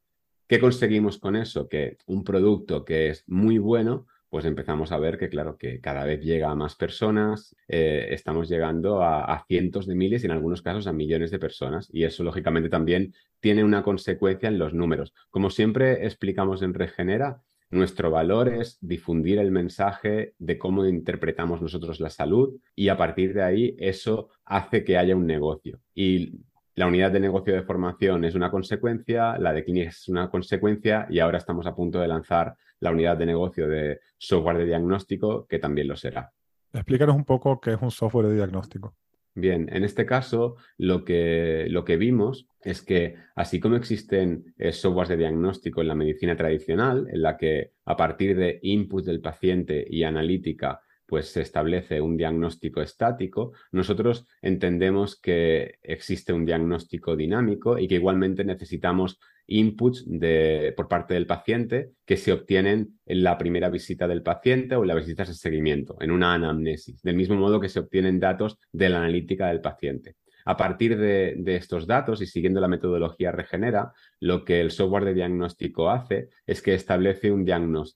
¿Qué 0.47 0.59
conseguimos 0.59 1.17
con 1.17 1.35
eso? 1.35 1.67
Que 1.67 1.97
un 2.05 2.23
producto 2.23 2.83
que 2.85 3.09
es 3.09 3.23
muy 3.27 3.57
bueno 3.57 4.07
pues 4.33 4.45
empezamos 4.45 4.91
a 4.91 4.97
ver 4.97 5.19
que, 5.19 5.29
claro, 5.29 5.59
que 5.59 5.79
cada 5.79 6.05
vez 6.05 6.19
llega 6.19 6.49
a 6.49 6.55
más 6.55 6.73
personas, 6.73 7.55
eh, 7.67 8.07
estamos 8.09 8.49
llegando 8.49 9.03
a, 9.03 9.45
cientos 9.47 9.85
de 9.85 9.93
miles 9.93 10.23
y 10.23 10.25
en 10.25 10.31
algunos 10.31 10.63
casos 10.63 10.87
a 10.87 10.91
millones 10.91 11.29
de 11.29 11.37
personas. 11.37 11.87
Y 11.93 12.03
eso, 12.03 12.23
lógicamente, 12.23 12.67
también 12.67 13.13
tiene 13.39 13.63
una 13.63 13.83
consecuencia 13.83 14.49
en 14.49 14.57
los 14.57 14.73
números. 14.73 15.13
Como 15.29 15.51
siempre 15.51 16.07
explicamos 16.07 16.63
en 16.63 16.73
Regenera, 16.73 17.43
nuestro 17.73 18.11
valor 18.11 18.49
es 18.49 18.77
difundir 18.81 19.39
el 19.39 19.51
mensaje 19.51 20.33
de 20.39 20.57
cómo 20.57 20.85
interpretamos 20.85 21.61
nosotros 21.61 21.99
la 21.99 22.09
salud 22.09 22.55
y 22.75 22.89
a 22.89 22.97
partir 22.97 23.33
de 23.33 23.43
ahí 23.43 23.75
eso 23.79 24.29
hace 24.45 24.83
que 24.83 24.97
haya 24.97 25.15
un 25.15 25.27
negocio. 25.27 25.79
Y 25.93 26.39
la 26.75 26.87
unidad 26.87 27.11
de 27.11 27.19
negocio 27.19 27.53
de 27.53 27.63
formación 27.63 28.25
es 28.25 28.35
una 28.35 28.49
consecuencia, 28.49 29.37
la 29.37 29.53
de 29.53 29.63
clínica 29.63 29.89
es 29.89 30.07
una 30.07 30.29
consecuencia 30.29 31.05
y 31.09 31.19
ahora 31.19 31.37
estamos 31.37 31.67
a 31.67 31.75
punto 31.75 31.99
de 31.99 32.07
lanzar 32.07 32.55
la 32.79 32.91
unidad 32.91 33.17
de 33.17 33.25
negocio 33.25 33.67
de 33.67 33.99
software 34.17 34.57
de 34.57 34.65
diagnóstico 34.65 35.45
que 35.47 35.59
también 35.59 35.87
lo 35.87 35.95
será. 35.95 36.31
Explícanos 36.73 37.15
un 37.15 37.25
poco 37.25 37.59
qué 37.61 37.73
es 37.73 37.81
un 37.81 37.91
software 37.91 38.27
de 38.27 38.35
diagnóstico. 38.35 38.95
Bien, 39.35 39.67
en 39.73 39.83
este 39.83 40.05
caso 40.05 40.57
lo 40.77 41.03
que, 41.03 41.65
lo 41.69 41.83
que 41.83 41.97
vimos 41.97 42.47
es 42.61 42.83
que 42.83 43.15
así 43.35 43.59
como 43.59 43.75
existen 43.75 44.53
eh, 44.59 44.71
softwares 44.71 45.09
de 45.09 45.17
diagnóstico 45.17 45.81
en 45.81 45.87
la 45.87 45.95
medicina 45.95 46.35
tradicional, 46.35 47.07
en 47.11 47.21
la 47.21 47.35
que 47.37 47.71
a 47.85 47.97
partir 47.97 48.37
de 48.37 48.59
input 48.61 49.03
del 49.03 49.21
paciente 49.21 49.85
y 49.89 50.03
analítica 50.03 50.81
pues 51.05 51.29
se 51.29 51.41
establece 51.41 51.99
un 51.99 52.15
diagnóstico 52.15 52.81
estático, 52.81 53.53
nosotros 53.71 54.25
entendemos 54.41 55.19
que 55.19 55.79
existe 55.83 56.31
un 56.31 56.45
diagnóstico 56.45 57.15
dinámico 57.15 57.77
y 57.77 57.87
que 57.87 57.95
igualmente 57.95 58.43
necesitamos 58.43 59.19
inputs 59.47 60.03
de, 60.07 60.73
por 60.75 60.87
parte 60.87 61.13
del 61.13 61.27
paciente 61.27 61.91
que 62.05 62.17
se 62.17 62.31
obtienen 62.31 62.99
en 63.05 63.23
la 63.23 63.37
primera 63.37 63.69
visita 63.69 64.07
del 64.07 64.23
paciente 64.23 64.75
o 64.75 64.81
en 64.81 64.87
las 64.87 64.97
visitas 64.97 65.27
de 65.27 65.33
seguimiento, 65.33 65.97
en 65.99 66.11
una 66.11 66.33
anamnesis, 66.33 67.01
del 67.01 67.15
mismo 67.15 67.35
modo 67.35 67.59
que 67.59 67.69
se 67.69 67.79
obtienen 67.79 68.19
datos 68.19 68.57
de 68.71 68.89
la 68.89 68.97
analítica 68.97 69.47
del 69.47 69.61
paciente. 69.61 70.15
A 70.45 70.57
partir 70.57 70.97
de, 70.97 71.41
estos 71.55 71.87
datos 71.87 72.21
y 72.21 72.25
siguiendo 72.25 72.59
la 72.59 72.67
metodología 72.67 73.31
Regenera, 73.31 73.93
lo 74.19 74.43
que 74.43 74.59
el 74.59 74.71
software 74.71 75.05
de 75.05 75.13
diagnóstico 75.13 75.89
hace 75.89 76.29
es 76.45 76.61
que 76.61 76.73
establece 76.73 77.31
un, 77.31 77.49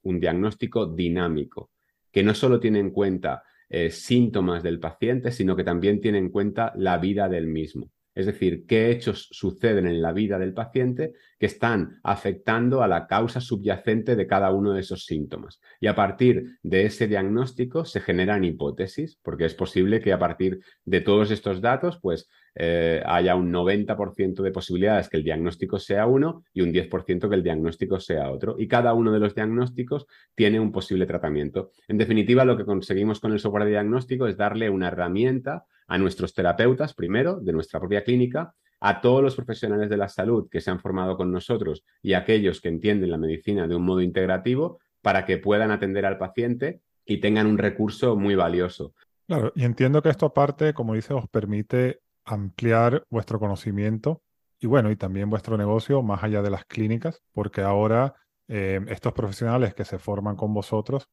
un 0.03 0.19
diagnóstico 0.19 0.86
dinámico 0.86 1.71
que 2.12 2.23
no 2.23 2.33
solo 2.33 2.60
tiene 2.60 2.79
en 2.79 2.91
cuenta 2.91 3.43
eh, 3.69 3.91
síntomas 3.91 4.63
del 4.63 4.79
paciente, 4.79 5.31
sino 5.31 5.55
que 5.55 5.65
también 5.65 5.99
tiene 5.99 6.19
en 6.19 6.29
cuenta 6.29 6.71
la 6.77 6.97
vida 6.97 7.27
del 7.27 7.47
mismo. 7.47 7.91
Es 8.17 8.25
decir, 8.25 8.65
qué 8.65 8.89
hechos 8.89 9.27
suceden 9.30 9.86
en 9.86 10.01
la 10.01 10.12
vida 10.12 10.39
del 10.39 10.56
paciente 10.56 11.13
que 11.38 11.45
están 11.45 11.99
afectando 12.01 12.82
a 12.82 12.88
la 12.88 13.06
causa 13.06 13.39
subyacente 13.39 14.15
de 14.15 14.25
cada 14.25 14.49
uno 14.49 14.73
de 14.73 14.80
esos 14.80 15.06
síntomas. 15.06 15.62
Y 15.80 15.86
a 15.86 15.93
partir 15.93 16.58
de 16.63 16.88
ese 16.88 17.08
diagnóstico 17.08 17.86
se 17.86 18.01
generan 18.01 18.43
hipótesis, 18.43 19.19
porque 19.21 19.45
es 19.45 19.53
posible 19.53 20.01
que 20.01 20.13
a 20.13 20.17
partir 20.17 20.62
de 20.84 21.01
todos 21.01 21.30
estos 21.30 21.62
datos, 21.62 21.99
pues 22.01 22.27
eh, 22.60 23.04
haya 23.06 23.36
un 23.36 23.54
90% 23.54 24.41
de 24.41 24.52
posibilidades 24.52 25.10
que 25.10 25.17
el 25.17 25.24
diagnóstico 25.24 25.78
sea 25.78 26.08
uno 26.08 26.43
y 26.54 26.62
un 26.62 26.74
10% 26.74 27.30
que 27.30 27.36
el 27.36 27.43
diagnóstico 27.43 28.00
sea 28.00 28.32
otro. 28.32 28.56
Y 28.58 28.67
cada 28.67 28.96
uno 28.96 29.12
de 29.12 29.20
los 29.20 29.36
diagnósticos 29.36 30.08
tiene 30.34 30.60
un 30.60 30.72
posible 30.72 31.06
tratamiento. 31.06 31.70
En 31.88 32.00
definitiva, 32.00 32.46
lo 32.46 32.58
que 32.58 32.65
conseguimos 32.65 33.20
con 33.20 33.32
el 33.32 33.39
software 33.39 33.65
de 33.65 33.72
diagnóstico 33.72 34.26
es 34.26 34.38
darle 34.38 34.72
una 34.72 34.88
herramienta 34.88 35.65
a 35.88 36.00
nuestros 36.00 36.34
terapeutas, 36.34 36.96
primero, 36.96 37.39
de 37.39 37.54
nuestra 37.54 37.80
propia 37.80 38.04
clínica, 38.04 38.56
a 38.80 39.02
todos 39.02 39.22
los 39.22 39.36
profesionales 39.36 39.89
de 39.89 39.98
la 39.98 40.10
salud 40.10 40.50
que 40.50 40.62
se 40.62 40.72
han 40.72 40.80
formado 40.80 41.15
con 41.15 41.32
nosotros 41.32 41.84
y 42.02 42.13
aquellos 42.13 42.60
que 42.60 42.70
entienden 42.70 43.12
la 43.12 43.17
medicina 43.17 43.67
de 43.67 43.76
un 43.76 43.84
modo 43.84 44.02
integrativo 44.02 44.80
para 45.02 45.26
que 45.26 45.38
puedan 45.38 45.72
atender 45.72 46.06
al 46.06 46.17
paciente 46.17 46.82
y 47.06 47.17
tengan 47.17 47.48
un 47.48 47.58
recurso 47.58 48.15
muy 48.15 48.36
valioso. 48.36 48.93
Claro, 49.28 49.52
y 49.56 49.63
entiendo 49.63 50.02
que 50.02 50.10
esto 50.10 50.26
aparte, 50.26 50.74
como 50.74 50.93
dice, 50.93 51.13
os 51.13 51.28
permite 51.28 52.02
ampliar 52.28 53.04
vuestro 53.10 53.40
conocimiento 53.40 54.22
y 54.60 54.68
bueno, 54.68 54.92
y 54.92 54.96
también 54.96 55.30
vuestro 55.30 55.58
negocio 55.58 56.02
más 56.02 56.24
allá 56.24 56.42
de 56.42 56.50
las 56.50 56.66
clínicas, 56.66 57.22
porque 57.32 57.62
ahora 57.62 58.16
eh, 58.48 58.80
estos 58.90 59.13
profesionales 59.13 59.74
que 59.74 59.86
se 59.86 60.00
forman 60.00 60.36
con 60.36 60.54
vosotros 60.54 61.08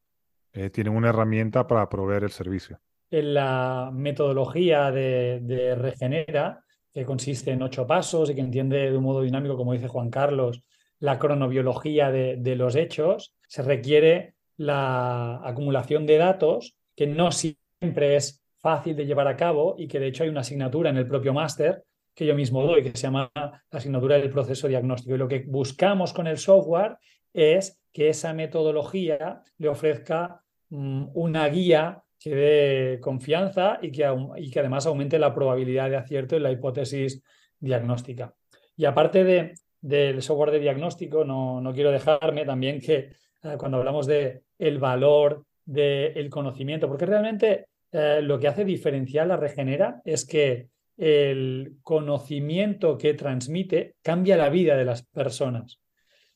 eh, 0.53 0.71
tienen 0.71 0.95
una 0.95 1.11
herramienta 1.11 1.67
para 1.67 1.89
proveer 1.89 2.25
el 2.25 2.31
servicio. 2.31 2.79
En 3.11 3.35
la 3.35 3.91
metodología 3.93 4.91
de, 4.91 5.75
Regenera, 5.77 6.65
que 6.93 7.05
consiste 7.05 7.51
en 7.51 7.63
ocho 7.63 7.87
pasos 7.87 8.31
y 8.31 8.35
que 8.35 8.41
entiende 8.41 8.91
de 8.91 8.97
un 8.97 9.05
modo 9.05 9.23
dinámico, 9.23 9.57
como 9.57 9.73
dice 9.73 9.89
Juan 9.89 10.11
Carlos, 10.11 10.63
la 11.01 11.19
cronobiología 11.19 12.11
de 12.11 12.57
los 12.57 12.77
hechos, 12.77 13.35
se 13.47 13.63
requiere 13.63 14.35
la 14.57 15.41
acumulación 15.45 16.07
de 16.07 16.19
datos 16.19 16.77
que 16.97 17.07
no 17.07 17.31
siempre 17.31 18.17
es 18.17 18.44
fácil 18.65 18.97
de 18.97 19.05
llevar 19.05 19.29
a 19.29 19.37
cabo 19.37 19.75
y 19.77 19.87
que 19.87 20.01
de 20.01 20.07
hecho 20.07 20.23
hay 20.23 20.31
una 20.31 20.41
asignatura 20.41 20.89
en 20.89 20.97
el 20.97 21.07
propio 21.07 21.35
máster 21.35 21.85
que 22.15 22.25
yo 22.25 22.35
mismo 22.35 22.63
doy, 22.63 22.83
que 22.83 22.93
se 22.93 23.03
llama 23.03 23.31
la 23.35 23.61
asignatura 23.71 24.17
del 24.17 24.31
proceso 24.31 24.69
diagnóstico. 24.69 25.15
Y 25.15 25.19
lo 25.19 25.29
que 25.29 25.45
buscamos 25.47 26.15
con 26.15 26.27
el 26.27 26.39
software 26.39 26.97
es 27.35 27.83
que 27.93 28.09
esa 28.09 28.33
metodología 28.33 29.43
le 29.59 29.69
ofrezca 29.69 30.41
mm, 30.71 31.09
una 31.13 31.47
guía 31.49 32.03
que 32.19 32.35
dé 32.35 33.01
confianza 33.03 33.79
y 33.83 33.93
que, 33.93 34.07
además 34.07 34.87
aumente 34.87 35.19
la 35.19 35.35
probabilidad 35.35 35.91
de 35.91 35.97
acierto 35.97 36.35
en 36.35 36.45
la 36.45 36.51
hipótesis 36.51 37.23
diagnóstica. 37.61 38.35
Y 38.79 38.87
aparte 38.87 39.25
de, 39.25 39.55
del 39.83 40.23
software 40.23 40.53
de 40.53 40.61
diagnóstico, 40.61 41.23
no, 41.23 41.61
no 41.61 41.75
quiero 41.75 41.91
dejarme 41.91 42.47
también 42.47 42.81
que 42.81 43.11
eh, 43.43 43.57
cuando 43.59 43.77
hablamos 43.77 44.07
de 44.07 44.45
el 44.59 44.79
valor 44.79 45.45
del 45.67 46.31
conocimiento, 46.31 46.89
porque 46.89 47.05
realmente 47.05 47.67
eh, 47.97 48.21
lo 48.23 48.41
que 48.41 48.49
hace 48.49 48.65
diferencial 48.65 49.31
a 49.31 49.37
Regenera 49.37 50.03
es 50.05 50.27
que 50.27 50.67
el 50.97 51.77
conocimiento 51.83 52.99
que 52.99 53.15
transmite 53.15 53.95
cambia 54.03 54.37
la 54.37 54.49
vida 54.49 54.77
de 54.77 54.85
las 54.85 55.07
personas. 55.07 55.81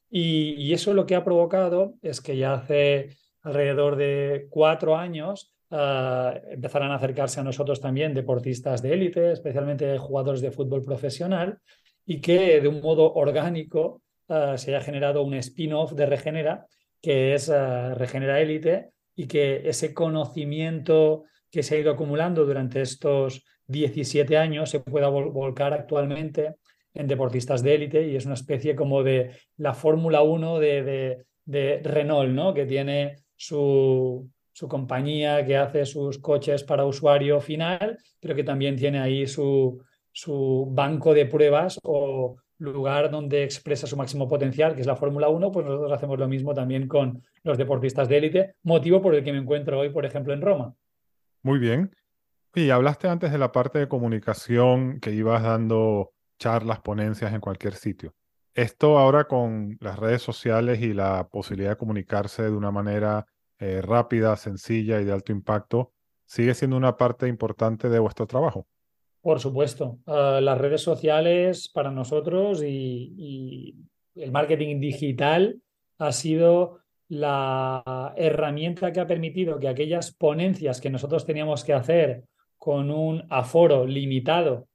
Y, 0.09 0.73
eso 0.73 0.95
lo 0.95 1.05
que 1.05 1.17
ha 1.17 1.25
provocado 1.25 1.95
es 2.01 2.21
que 2.21 2.37
ya 2.37 2.55
hace 2.55 3.09
alrededor 3.43 3.97
de 3.97 4.47
cuatro 4.51 4.97
años 4.97 5.53
uh, 5.71 5.75
a 5.75 6.95
acercarse 6.95 7.41
a 7.41 7.45
nosotros 7.45 7.81
también 7.81 8.15
deportistas 8.15 8.81
de 8.81 8.95
élite, 8.95 9.33
especialmente 9.33 9.99
jugadores 9.99 10.41
de 10.41 10.53
fútbol 10.53 10.83
profesional, 10.83 11.59
y 12.07 12.21
que 12.21 12.61
de 12.61 12.69
un 12.69 12.81
modo 12.81 13.15
orgánico 13.15 14.01
eh, 14.29 14.55
se 14.59 14.77
haya 14.77 14.85
generado 14.85 15.25
un 15.25 15.35
spin-off 15.35 15.93
de 15.95 16.07
Regenera, 16.07 16.67
que 17.03 17.35
es 17.35 17.49
Regenera 17.49 18.41
Élite, 18.41 18.91
y 19.17 19.27
que 19.27 19.69
ese 19.69 19.93
conocimiento 19.93 21.25
que 21.51 21.63
se 21.63 21.77
ha 21.77 21.79
ido 21.79 21.91
acumulando 21.91 22.45
durante 22.45 22.81
estos 22.81 23.45
17 23.69 24.37
años 24.37 24.71
se 24.71 24.81
pueda 24.81 25.09
volcar 25.09 25.73
actualmente 25.75 26.57
en 26.95 27.07
deportistas 27.07 27.63
de 27.63 27.75
élite 27.75 28.09
y 28.09 28.17
es 28.17 28.25
una 28.25 28.35
especie 28.35 28.75
como 28.75 29.03
de 29.03 29.33
la 29.57 29.75
Fórmula 29.75 30.23
1 30.23 30.59
de, 30.59 31.25
de, 31.45 31.81
Renault, 31.85 32.31
¿no? 32.31 32.55
que 32.55 32.67
tiene 32.67 33.17
su, 33.37 34.29
su 34.53 34.69
compañía 34.69 35.45
que 35.45 35.57
hace 35.57 35.85
sus 35.85 36.19
coches 36.19 36.65
para 36.65 36.87
usuario 36.87 37.41
final, 37.41 37.99
pero 38.19 38.35
que 38.35 38.43
también 38.43 38.75
tiene 38.75 38.99
ahí 38.99 39.27
su, 39.27 39.81
su 40.13 40.67
banco 40.71 41.15
de 41.15 41.27
pruebas 41.27 41.79
o 41.85 42.37
lugar 42.59 43.11
donde 43.11 43.45
expresa 43.45 43.87
su 43.87 43.97
máximo 43.97 44.27
potencial, 44.27 44.75
que 44.75 44.81
es 44.81 44.87
la 44.87 44.97
Fórmula 44.97 45.29
1, 45.29 45.53
pues 45.53 45.65
nosotros 45.65 45.93
hacemos 45.93 46.19
lo 46.19 46.27
mismo 46.27 46.55
también 46.55 46.89
con 46.89 47.23
los 47.45 47.57
deportistas 47.57 48.09
de 48.09 48.17
élite, 48.17 48.55
motivo 48.65 49.01
por 49.01 49.15
el 49.15 49.23
que 49.23 49.33
me 49.33 49.39
encuentro 49.39 49.79
hoy, 49.79 49.91
por 49.91 50.05
ejemplo, 50.05 50.33
en 50.33 50.41
Roma. 50.41 50.75
Muy 51.43 51.59
bien. 51.59 51.95
Y 52.55 52.71
hablaste 52.71 53.09
antes 53.09 53.31
de 53.31 53.39
la 53.39 53.53
parte 53.53 53.79
de 53.79 53.89
comunicación 53.89 55.01
que 55.01 55.13
ibas 55.13 55.43
dando 55.43 56.13
charlas, 56.39 56.81
ponencias 56.81 57.33
en 57.33 57.41
cualquier 57.41 57.75
sitio. 57.75 58.15
Esto 58.55 58.99
ahora 58.99 59.29
con 59.29 59.77
las 59.81 59.99
redes 59.99 60.23
sociales 60.23 60.81
y 60.81 60.93
la 60.93 61.29
posibilidad 61.29 61.71
de 61.71 61.77
comunicarse 61.77 62.43
de 62.43 62.51
una 62.51 62.71
manera 62.71 63.27
eh, 63.59 63.81
rápida, 63.83 64.37
sencilla 64.37 65.01
y 65.01 65.05
de 65.05 65.13
alto 65.13 65.33
impacto, 65.33 65.93
sigue 66.27 66.55
siendo 66.55 66.77
una 66.77 66.97
parte 66.97 67.29
importante 67.29 67.89
de 67.89 67.99
vuestro 67.99 68.27
trabajo. 68.27 68.67
Por 69.21 69.41
supuesto. 69.41 69.99
Ah, 70.07 70.41
las 70.43 70.59
redes 70.59 70.81
sociales 70.83 71.69
para 71.69 71.91
nosotros 71.91 72.63
y 72.65 73.77
el 74.15 74.33
marketing 74.33 74.81
digital 74.81 75.61
ha 75.99 76.13
sido 76.13 76.81
la 77.09 78.13
herramienta 78.17 78.93
que 78.93 79.01
ha 79.01 79.07
permitido 79.07 79.59
que 79.59 79.69
aquellas 79.69 80.13
ponencias 80.13 80.81
que 80.81 80.91
nosotros 80.91 81.25
teníamos 81.25 81.65
que 81.65 81.73
hacer 81.73 82.25
con 82.57 82.91
un 82.91 83.25
aforo 83.31 83.87
limitado 83.87 84.69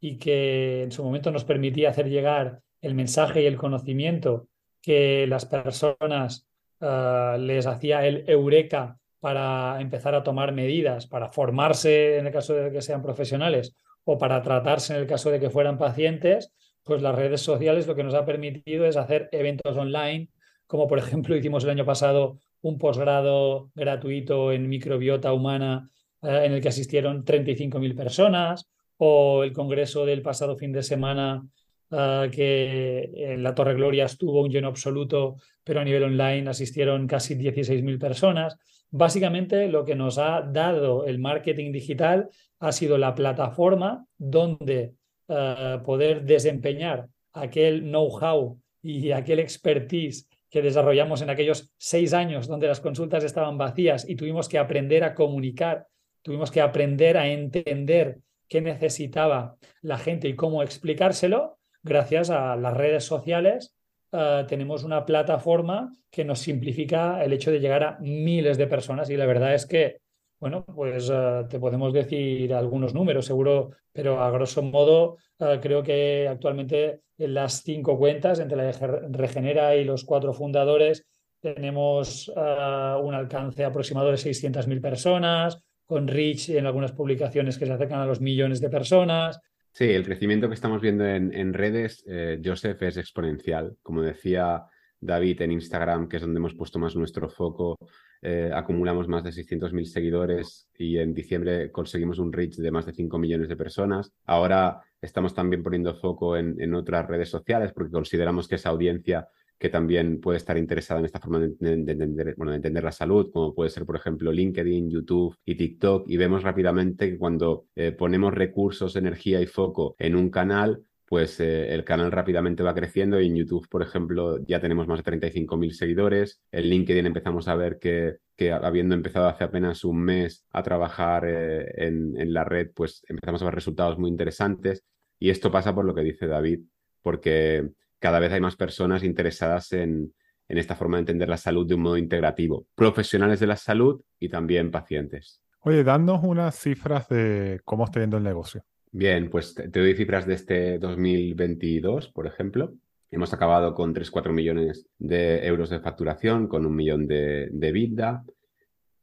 y 0.00 0.16
que 0.16 0.84
en 0.84 0.92
su 0.92 1.02
momento 1.02 1.30
nos 1.30 1.44
permitía 1.44 1.90
hacer 1.90 2.08
llegar 2.08 2.60
el 2.80 2.94
mensaje 2.94 3.42
y 3.42 3.46
el 3.46 3.56
conocimiento 3.56 4.48
que 4.80 5.26
las 5.26 5.46
personas 5.46 6.46
eh, 6.80 7.36
les 7.38 7.66
hacía 7.66 8.06
el 8.06 8.24
eureka 8.28 8.96
para 9.18 9.80
empezar 9.80 10.14
a 10.14 10.22
tomar 10.22 10.52
medidas, 10.52 11.06
para 11.06 11.28
formarse 11.28 12.18
en 12.18 12.26
el 12.26 12.32
caso 12.32 12.54
de 12.54 12.72
que 12.72 12.80
sean 12.80 13.02
profesionales 13.02 13.74
o 14.04 14.16
para 14.16 14.40
tratarse 14.42 14.94
en 14.94 15.00
el 15.00 15.06
caso 15.06 15.30
de 15.30 15.40
que 15.40 15.50
fueran 15.50 15.76
pacientes, 15.76 16.54
pues 16.82 17.02
las 17.02 17.14
redes 17.14 17.42
sociales 17.42 17.86
lo 17.86 17.94
que 17.94 18.04
nos 18.04 18.14
ha 18.14 18.24
permitido 18.24 18.86
es 18.86 18.96
hacer 18.96 19.28
eventos 19.32 19.76
online, 19.76 20.30
como 20.70 20.86
por 20.86 20.98
ejemplo 20.98 21.36
hicimos 21.36 21.64
el 21.64 21.70
año 21.70 21.84
pasado 21.84 22.38
un 22.62 22.78
posgrado 22.78 23.72
gratuito 23.74 24.52
en 24.52 24.68
microbiota 24.68 25.32
humana 25.32 25.90
eh, 26.22 26.42
en 26.44 26.52
el 26.52 26.60
que 26.60 26.68
asistieron 26.68 27.24
35.000 27.24 27.96
personas, 27.96 28.70
o 28.96 29.42
el 29.42 29.52
congreso 29.52 30.06
del 30.06 30.22
pasado 30.22 30.56
fin 30.56 30.70
de 30.70 30.84
semana 30.84 31.44
eh, 31.90 32.30
que 32.32 33.10
en 33.16 33.42
la 33.42 33.52
Torre 33.52 33.74
Gloria 33.74 34.04
estuvo 34.04 34.42
un 34.42 34.48
lleno 34.48 34.68
absoluto, 34.68 35.34
pero 35.64 35.80
a 35.80 35.84
nivel 35.84 36.04
online 36.04 36.48
asistieron 36.48 37.08
casi 37.08 37.34
16.000 37.34 37.98
personas. 37.98 38.56
Básicamente 38.92 39.66
lo 39.66 39.84
que 39.84 39.96
nos 39.96 40.18
ha 40.18 40.40
dado 40.42 41.04
el 41.04 41.18
marketing 41.18 41.72
digital 41.72 42.28
ha 42.60 42.70
sido 42.70 42.96
la 42.96 43.12
plataforma 43.16 44.06
donde 44.16 44.92
eh, 45.26 45.78
poder 45.84 46.22
desempeñar 46.22 47.08
aquel 47.32 47.80
know-how 47.80 48.56
y 48.82 49.10
aquel 49.10 49.40
expertise 49.40 50.29
que 50.50 50.62
desarrollamos 50.62 51.22
en 51.22 51.30
aquellos 51.30 51.72
seis 51.78 52.12
años 52.12 52.48
donde 52.48 52.66
las 52.66 52.80
consultas 52.80 53.24
estaban 53.24 53.56
vacías 53.56 54.08
y 54.08 54.16
tuvimos 54.16 54.48
que 54.48 54.58
aprender 54.58 55.04
a 55.04 55.14
comunicar, 55.14 55.86
tuvimos 56.22 56.50
que 56.50 56.60
aprender 56.60 57.16
a 57.16 57.28
entender 57.28 58.18
qué 58.48 58.60
necesitaba 58.60 59.56
la 59.80 59.96
gente 59.96 60.28
y 60.28 60.34
cómo 60.34 60.62
explicárselo, 60.62 61.58
gracias 61.82 62.30
a 62.30 62.56
las 62.56 62.76
redes 62.76 63.04
sociales 63.04 63.76
eh, 64.12 64.44
tenemos 64.48 64.82
una 64.82 65.06
plataforma 65.06 65.92
que 66.10 66.24
nos 66.24 66.40
simplifica 66.40 67.22
el 67.22 67.32
hecho 67.32 67.52
de 67.52 67.60
llegar 67.60 67.84
a 67.84 67.98
miles 68.00 68.58
de 68.58 68.66
personas 68.66 69.08
y 69.08 69.16
la 69.16 69.26
verdad 69.26 69.54
es 69.54 69.66
que, 69.66 69.99
bueno, 70.40 70.64
pues 70.64 71.10
eh, 71.12 71.44
te 71.48 71.60
podemos 71.60 71.92
decir 71.92 72.52
algunos 72.54 72.94
números, 72.94 73.26
seguro, 73.26 73.70
pero 73.92 74.20
a 74.20 74.30
grosso 74.30 74.62
modo 74.62 75.18
eh, 75.38 75.58
creo 75.60 75.82
que 75.82 76.26
actualmente 76.28 77.02
en 77.18 77.34
las 77.34 77.62
cinco 77.62 77.98
cuentas, 77.98 78.40
entre 78.40 78.56
la 78.56 78.72
Regenera 79.10 79.76
y 79.76 79.84
los 79.84 80.04
cuatro 80.04 80.32
fundadores, 80.32 81.06
tenemos 81.38 82.28
un 82.28 83.14
alcance 83.14 83.64
aproximado 83.64 84.10
de 84.10 84.18
600.000 84.18 84.80
personas, 84.80 85.62
con 85.90 86.06
Rich 86.06 86.50
en 86.50 86.66
algunas 86.66 86.92
publicaciones 86.92 87.58
que 87.58 87.66
se 87.66 87.72
acercan 87.72 88.00
a 88.00 88.06
los 88.06 88.20
millones 88.20 88.60
de 88.60 88.70
personas. 88.70 89.40
Sí, 89.72 89.90
el 89.90 90.04
crecimiento 90.04 90.48
que 90.48 90.54
estamos 90.54 90.80
viendo 90.80 91.04
en, 91.04 91.52
redes, 91.52 92.04
eh, 92.06 92.40
Joseph, 92.44 92.80
es 92.82 92.96
exponencial. 92.96 93.76
Como 93.82 94.02
decía 94.02 94.62
David 95.00 95.42
en 95.42 95.52
Instagram, 95.52 96.08
que 96.08 96.16
es 96.16 96.22
donde 96.22 96.38
hemos 96.38 96.54
puesto 96.54 96.78
más 96.78 96.94
nuestro 96.96 97.28
foco, 97.28 97.78
eh, 98.22 98.50
acumulamos 98.54 99.08
más 99.08 99.24
de 99.24 99.30
600.000 99.30 99.84
seguidores 99.84 100.68
y 100.76 100.98
en 100.98 101.14
diciembre 101.14 101.72
conseguimos 101.72 102.18
un 102.18 102.32
reach 102.32 102.56
de 102.56 102.70
más 102.70 102.86
de 102.86 102.92
5 102.92 103.18
millones 103.18 103.48
de 103.48 103.56
personas. 103.56 104.12
Ahora 104.26 104.82
estamos 105.00 105.34
también 105.34 105.62
poniendo 105.62 105.94
foco 105.94 106.36
en, 106.36 106.60
en 106.60 106.74
otras 106.74 107.06
redes 107.06 107.30
sociales 107.30 107.72
porque 107.72 107.92
consideramos 107.92 108.46
que 108.46 108.56
esa 108.56 108.68
audiencia 108.68 109.28
que 109.60 109.68
también 109.68 110.22
puede 110.22 110.38
estar 110.38 110.56
interesada 110.56 111.00
en 111.00 111.06
esta 111.06 111.20
forma 111.20 111.38
de, 111.38 111.54
entender, 111.60 112.34
bueno, 112.38 112.50
de 112.50 112.56
entender 112.56 112.82
la 112.82 112.92
salud, 112.92 113.30
como 113.30 113.54
puede 113.54 113.68
ser, 113.68 113.84
por 113.84 113.94
ejemplo, 113.94 114.32
LinkedIn, 114.32 114.88
YouTube 114.88 115.36
y 115.44 115.54
TikTok. 115.54 116.08
Y 116.08 116.16
vemos 116.16 116.42
rápidamente 116.42 117.10
que 117.10 117.18
cuando 117.18 117.66
eh, 117.76 117.92
ponemos 117.92 118.32
recursos, 118.32 118.96
energía 118.96 119.38
y 119.42 119.46
foco 119.46 119.96
en 119.98 120.16
un 120.16 120.30
canal, 120.30 120.82
pues 121.10 121.40
eh, 121.40 121.74
el 121.74 121.82
canal 121.82 122.12
rápidamente 122.12 122.62
va 122.62 122.72
creciendo 122.72 123.20
y 123.20 123.26
en 123.26 123.34
YouTube, 123.34 123.68
por 123.68 123.82
ejemplo, 123.82 124.38
ya 124.46 124.60
tenemos 124.60 124.86
más 124.86 125.02
de 125.02 125.10
35.000 125.10 125.72
seguidores. 125.72 126.40
En 126.52 126.70
LinkedIn 126.70 127.04
empezamos 127.04 127.48
a 127.48 127.56
ver 127.56 127.80
que, 127.80 128.18
habiendo 128.52 128.94
empezado 128.94 129.26
hace 129.26 129.42
apenas 129.42 129.82
un 129.82 130.00
mes 130.00 130.46
a 130.52 130.62
trabajar 130.62 131.24
eh, 131.26 131.66
en, 131.88 132.16
en 132.16 132.32
la 132.32 132.44
red, 132.44 132.70
pues 132.72 133.04
empezamos 133.08 133.42
a 133.42 133.46
ver 133.46 133.56
resultados 133.56 133.98
muy 133.98 134.08
interesantes. 134.08 134.84
Y 135.18 135.30
esto 135.30 135.50
pasa 135.50 135.74
por 135.74 135.84
lo 135.84 135.96
que 135.96 136.02
dice 136.02 136.28
David, 136.28 136.60
porque 137.02 137.68
cada 137.98 138.20
vez 138.20 138.32
hay 138.32 138.40
más 138.40 138.54
personas 138.54 139.02
interesadas 139.02 139.72
en, 139.72 140.14
esta 140.46 140.76
forma 140.76 140.96
de 140.96 141.00
entender 141.00 141.28
la 141.28 141.36
salud 141.36 141.66
de 141.66 141.74
un 141.74 141.82
modo 141.82 141.96
integrativo, 141.96 142.66
profesionales 142.76 143.40
de 143.40 143.48
la 143.48 143.56
salud 143.56 144.00
y 144.20 144.28
también 144.28 144.70
pacientes. 144.70 145.42
Oye, 145.60 145.82
danos 145.82 146.20
unas 146.22 146.56
cifras 146.56 147.08
de 147.08 147.60
cómo 147.64 147.84
está 147.84 147.98
yendo 147.98 148.16
el 148.16 148.22
negocio. 148.22 148.64
Bien, 148.92 149.30
pues 149.30 149.54
te, 149.54 149.68
doy 149.68 149.94
cifras 149.94 150.26
de 150.26 150.34
este 150.34 150.78
2022, 150.78 152.08
por 152.08 152.26
ejemplo. 152.26 152.74
Hemos 153.12 153.32
acabado 153.32 153.74
con 153.74 153.94
3-4 153.94 154.32
millones 154.32 154.88
de 154.98 155.46
euros 155.46 155.70
de 155.70 155.80
facturación, 155.80 156.48
con 156.48 156.66
un 156.66 156.74
millón 156.74 157.06
de, 157.06 157.48
de 157.52 157.72
vida. 157.72 158.24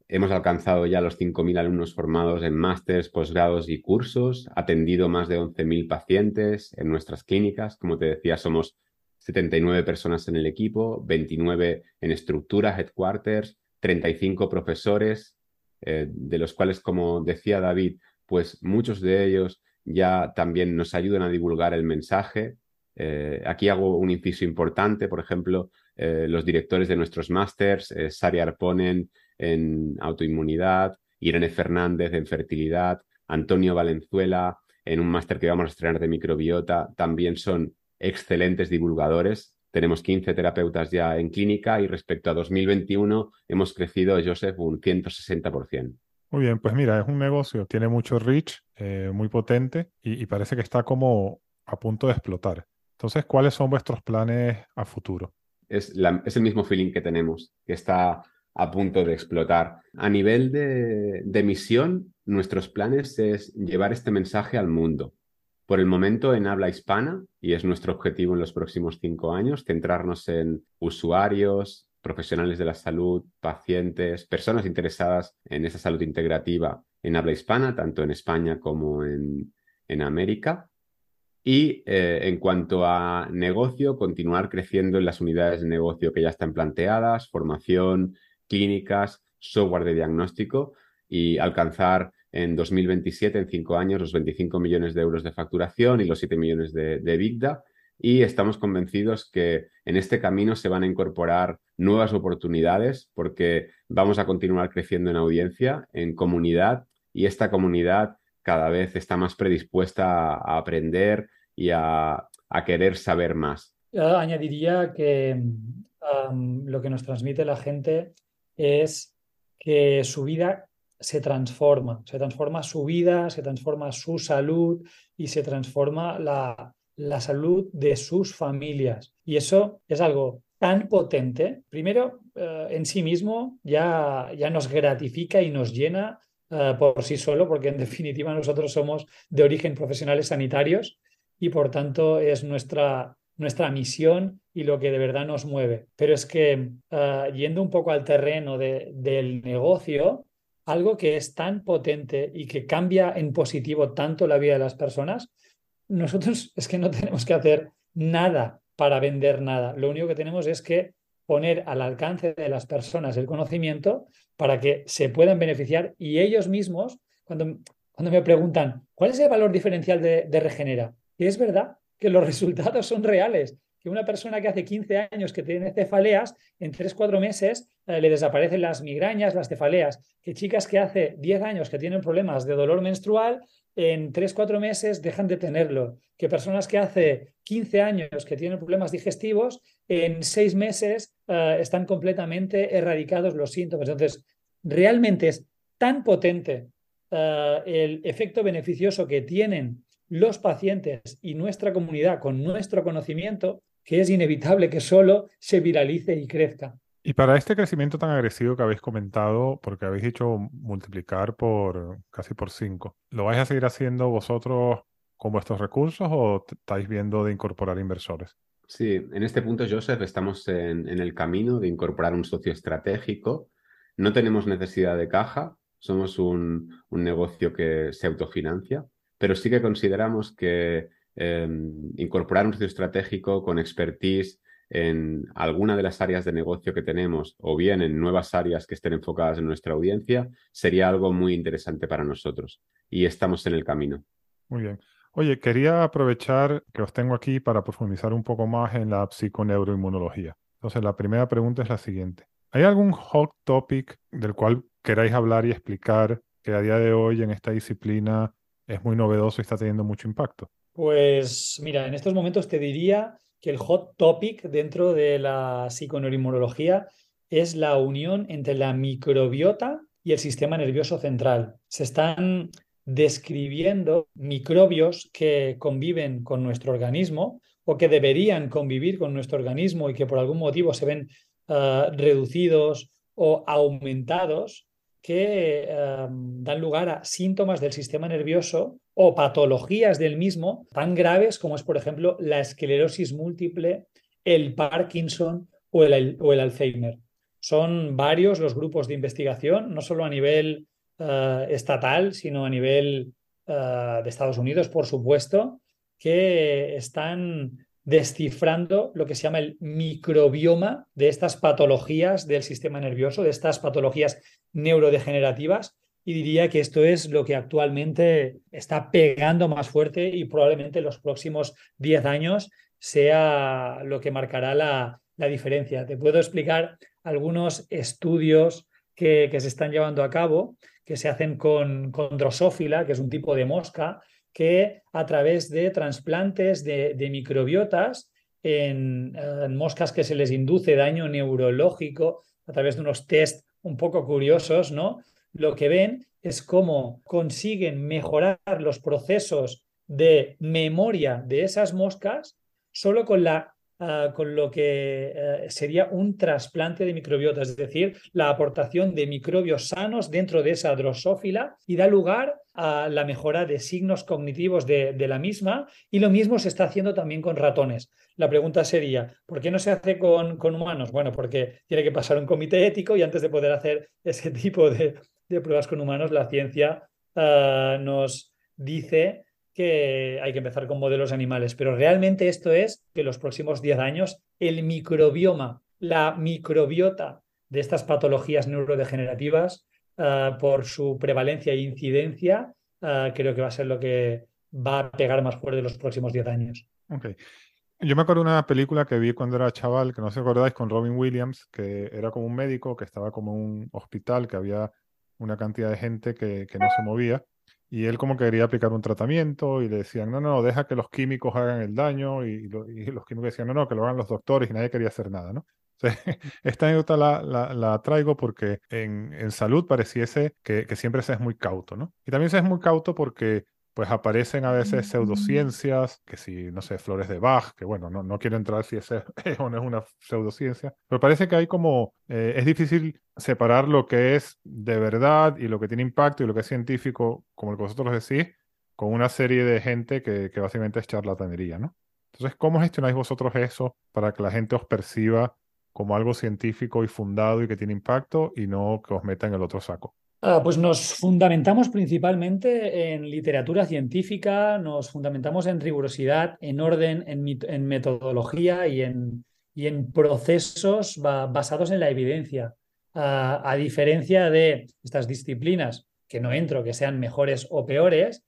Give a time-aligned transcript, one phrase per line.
[0.06, 5.38] Hemos alcanzado ya los 5.000 alumnos formados en másteres, posgrados y cursos, atendido más de
[5.38, 7.78] 11.000 pacientes en nuestras clínicas.
[7.78, 8.76] Como te decía, somos
[9.18, 15.34] 79 personas en el equipo, 29 en estructura, headquarters, 35 profesores,
[15.80, 21.22] eh, de los cuales, como decía David, pues muchos de ellos ya también nos ayudan
[21.22, 22.56] a divulgar el mensaje.
[22.96, 28.40] Eh, aquí hago un inciso importante, por ejemplo, eh, los directores de nuestros másters, Sari
[28.40, 35.68] Arponen en autoinmunidad, Irene Fernández en fertilidad, Antonio Valenzuela en un máster que vamos a
[35.68, 39.54] estrenar de microbiota, también son excelentes divulgadores.
[39.70, 45.94] Tenemos 15 terapeutas ya en clínica y respecto a 2021 hemos crecido, Joseph, un 160%.
[46.30, 50.56] Muy bien, pues mira, es un negocio, tiene mucho reach, eh, muy potente y, parece
[50.56, 52.66] que está como a punto de explotar.
[52.92, 55.32] Entonces, ¿cuáles son vuestros planes a futuro?
[55.68, 58.22] Es, el mismo feeling que tenemos, que está
[58.54, 59.78] a punto de explotar.
[59.96, 65.14] A nivel de, de misión, nuestros planes es llevar este mensaje al mundo
[65.68, 69.64] por el momento en habla hispana y es nuestro objetivo en los próximos cinco años,
[69.66, 77.16] centrarnos en usuarios, profesionales de la salud, pacientes, personas interesadas en esa salud integrativa en
[77.16, 79.52] habla hispana, tanto en España como en,
[79.86, 80.68] en América.
[81.44, 86.28] Y eh, en cuanto a negocio, continuar creciendo en las unidades de negocio que ya
[86.28, 88.16] están planteadas, formación,
[88.48, 90.74] clínicas, software de diagnóstico
[91.08, 96.04] y alcanzar en 2027, en cinco años, los 25 millones de euros de facturación y
[96.04, 97.62] los 7 millones de, de.
[97.98, 104.18] Y estamos convencidos que en este camino se van a incorporar nuevas oportunidades porque vamos
[104.18, 110.34] a continuar creciendo en audiencia, en comunidad, y esta comunidad cada vez está más predispuesta
[110.34, 112.28] a aprender y a,
[112.64, 113.74] querer saber más.
[113.92, 115.38] añadiría que
[116.64, 118.14] lo que nos transmite la gente
[118.56, 119.14] es
[119.58, 120.68] que su vida
[121.00, 127.20] se transforma, se transforma su vida, se transforma su salud y se transforma la, la
[127.20, 129.14] salud de sus familias.
[129.24, 135.40] Y eso es algo tan potente, primero eh, en sí mismo ya, ya nos gratifica
[135.40, 136.18] y nos llena
[136.50, 140.98] eh, por sí solo, porque en definitiva nosotros somos de origen profesionales sanitarios
[141.38, 145.86] y por tanto es nuestra, nuestra misión y lo que de verdad nos mueve.
[145.94, 150.24] Pero es que eh, yendo un poco al terreno de, del negocio,
[150.64, 154.74] algo que es tan potente y que cambia en positivo tanto la vida de las
[154.74, 155.30] personas,
[155.88, 159.74] nosotros es que no tenemos que hacer nada para vender nada.
[159.76, 160.94] Lo único que tenemos es que
[161.26, 166.48] poner al alcance de las personas el conocimiento para que se puedan beneficiar y ellos
[166.48, 167.58] mismos, cuando,
[167.92, 170.94] cuando me preguntan, ¿cuál es el valor diferencial de, Regenera?
[171.18, 175.32] Y es verdad que los resultados son reales que una persona que hace 15 años
[175.32, 180.00] que tiene cefaleas, en 3-4 meses eh, le desaparecen las migrañas, las cefaleas.
[180.20, 183.40] Que chicas que hace 10 años que tienen problemas de dolor menstrual,
[183.78, 185.98] en 3-4 meses dejan de tenerlo.
[186.16, 191.86] Que personas que hace 15 años que tienen problemas digestivos, en 6 meses eh, están
[191.86, 193.88] completamente erradicados los síntomas.
[193.88, 194.24] Entonces,
[194.64, 195.46] realmente es
[195.78, 196.66] tan potente
[197.12, 204.00] eh, el efecto beneficioso que tienen los pacientes y nuestra comunidad con nuestro conocimiento que
[204.00, 206.76] es inevitable que solo se viralice y crezca.
[207.08, 212.34] Y para este crecimiento tan agresivo que habéis comentado, porque habéis dicho multiplicar por casi
[212.34, 214.80] por cinco, ¿lo vais a seguir haciendo vosotros
[215.16, 218.36] con vuestros recursos o estáis viendo de incorporar inversores?
[218.66, 223.48] Sí, en este punto, Joseph, estamos en, el camino de incorporar un socio estratégico.
[223.96, 228.84] No tenemos necesidad de caja, somos un, un negocio que se autofinancia,
[229.16, 230.90] pero sí que consideramos que
[231.20, 234.38] Em, incorporar un socio estratégico con expertise
[234.70, 238.74] en alguna de las áreas de negocio que tenemos o bien en nuevas áreas que
[238.74, 243.64] estén enfocadas en nuestra audiencia, sería algo muy interesante para nosotros y estamos en el
[243.64, 244.04] camino.
[244.48, 244.80] Muy bien.
[245.12, 250.36] Oye, quería aprovechar que os tengo aquí para profundizar un poco más en la psiconeuroinmunología.
[250.58, 252.26] Entonces, la primera pregunta es la siguiente.
[252.50, 257.22] ¿Hay algún hot topic del cual queráis hablar y explicar que a día de hoy
[257.22, 258.32] en esta disciplina
[258.66, 260.50] es muy novedoso y está teniendo mucho impacto?
[260.72, 266.88] Pues mira, en estos momentos te diría que el hot topic dentro de la psiconeuroinmunología
[267.30, 271.56] es la unión entre la microbiota y el sistema nervioso central.
[271.68, 272.50] Se están
[272.84, 279.94] describiendo microbios que conviven con nuestro organismo o que deberían convivir con nuestro organismo y
[279.94, 281.08] que por algún motivo se ven
[281.48, 284.68] ah, reducidos o aumentados
[285.02, 291.38] que em, dan lugar a síntomas del sistema nervioso o patologías del mismo tan graves
[291.38, 293.86] como es, por ejemplo, la esclerosis múltiple,
[294.24, 296.98] el Parkinson o el, Alzheimer.
[297.38, 300.66] Son varios los grupos de investigación, no solo a nivel
[300.98, 303.12] eh, estatal, sino a nivel
[303.46, 305.60] eh, de Estados Unidos, por supuesto,
[305.96, 307.52] que están
[307.84, 313.60] descifrando lo que se llama el microbioma de estas patologías del sistema nervioso, de estas
[313.60, 314.20] patologías
[314.52, 315.78] neurodegenerativas.
[316.08, 320.86] Y diría que esto es lo que actualmente está pegando más fuerte y probablemente en
[320.86, 325.84] los próximos 10 años sea lo que marcará la, diferencia.
[325.84, 331.92] Te puedo explicar algunos estudios que, se están llevando a cabo, que se hacen con,
[331.92, 334.00] con drosófila, que es un tipo de mosca,
[334.32, 338.10] que a través de trasplantes de, microbiotas
[338.42, 339.12] en,
[339.54, 344.72] moscas que se les induce daño neurológico a través de unos test un poco curiosos,
[344.72, 345.02] ¿no?
[345.38, 352.36] Lo que ven es cómo consiguen mejorar los procesos de memoria de esas moscas
[352.72, 357.96] solo con la Ah, con lo que eh, sería un trasplante de microbiota, es decir,
[358.12, 363.44] la aportación de microbios sanos dentro de esa drosófila y da lugar a la mejora
[363.44, 367.88] de signos cognitivos de, la misma y lo mismo se está haciendo también con ratones.
[368.16, 370.90] La pregunta sería, ¿por qué no se hace con, con humanos?
[370.90, 374.70] Bueno, porque tiene que pasar un comité ético y antes de poder hacer ese tipo
[374.70, 374.96] de,
[375.42, 381.54] pruebas con humanos, la ciencia ah, nos dice que hay que empezar con modelos animales,
[381.54, 387.60] pero realmente esto es que en los próximos 10 años el microbioma, la microbiota de
[387.60, 393.66] estas patologías neurodegenerativas, ah, por su prevalencia e incidencia, ah, creo que va a ser
[393.66, 396.66] lo que va a pegar más fuerte en los próximos 10 años.
[396.88, 397.16] Okay.
[397.80, 400.52] Yo me acuerdo de una película que vi cuando era chaval, que no si acordáis,
[400.52, 404.36] con Robin Williams, que era como un médico que estaba como en un hospital, que
[404.36, 404.72] había
[405.18, 407.24] una cantidad de gente que, que no se movía
[407.70, 410.88] y él como quería aplicar un tratamiento y le decían, no, no, deja que los
[410.88, 414.48] químicos hagan el daño y, los químicos decían, no, no, que lo hagan los doctores
[414.48, 415.46] y nadie quería hacer nada, ¿no?
[416.42, 417.22] esta anécdota la,
[417.54, 421.92] la, traigo porque en, en salud pareciese que, que, siempre se es muy cauto, ¿no?
[422.04, 423.44] Y también se es muy cauto porque
[423.78, 428.02] pues aparecen a veces pseudociencias, que si, no sé, flores de Bach, que bueno, no,
[428.02, 431.46] no quiero entrar si ese es o no es una pseudociencia, pero parece que hay
[431.46, 436.24] como, eh, es difícil separar lo que es de verdad y lo que tiene impacto
[436.24, 438.34] y lo que es científico, como el que vosotros decís,
[438.74, 441.76] con una serie de gente que, que básicamente es charlatanería, ¿no?
[442.12, 445.36] Entonces, ¿cómo gestionáis vosotros eso para que la gente os perciba
[445.72, 449.34] como algo científico y fundado y que tiene impacto y no que os meta en
[449.34, 449.94] el otro saco?
[450.20, 457.66] Ah, pues nos fundamentamos principalmente en literatura científica, nos fundamentamos en rigurosidad, en orden, en,
[457.66, 462.54] metodología y en, y en procesos basados en la evidencia,
[462.94, 468.24] a diferencia de estas disciplinas que no entro, que sean mejores o peores,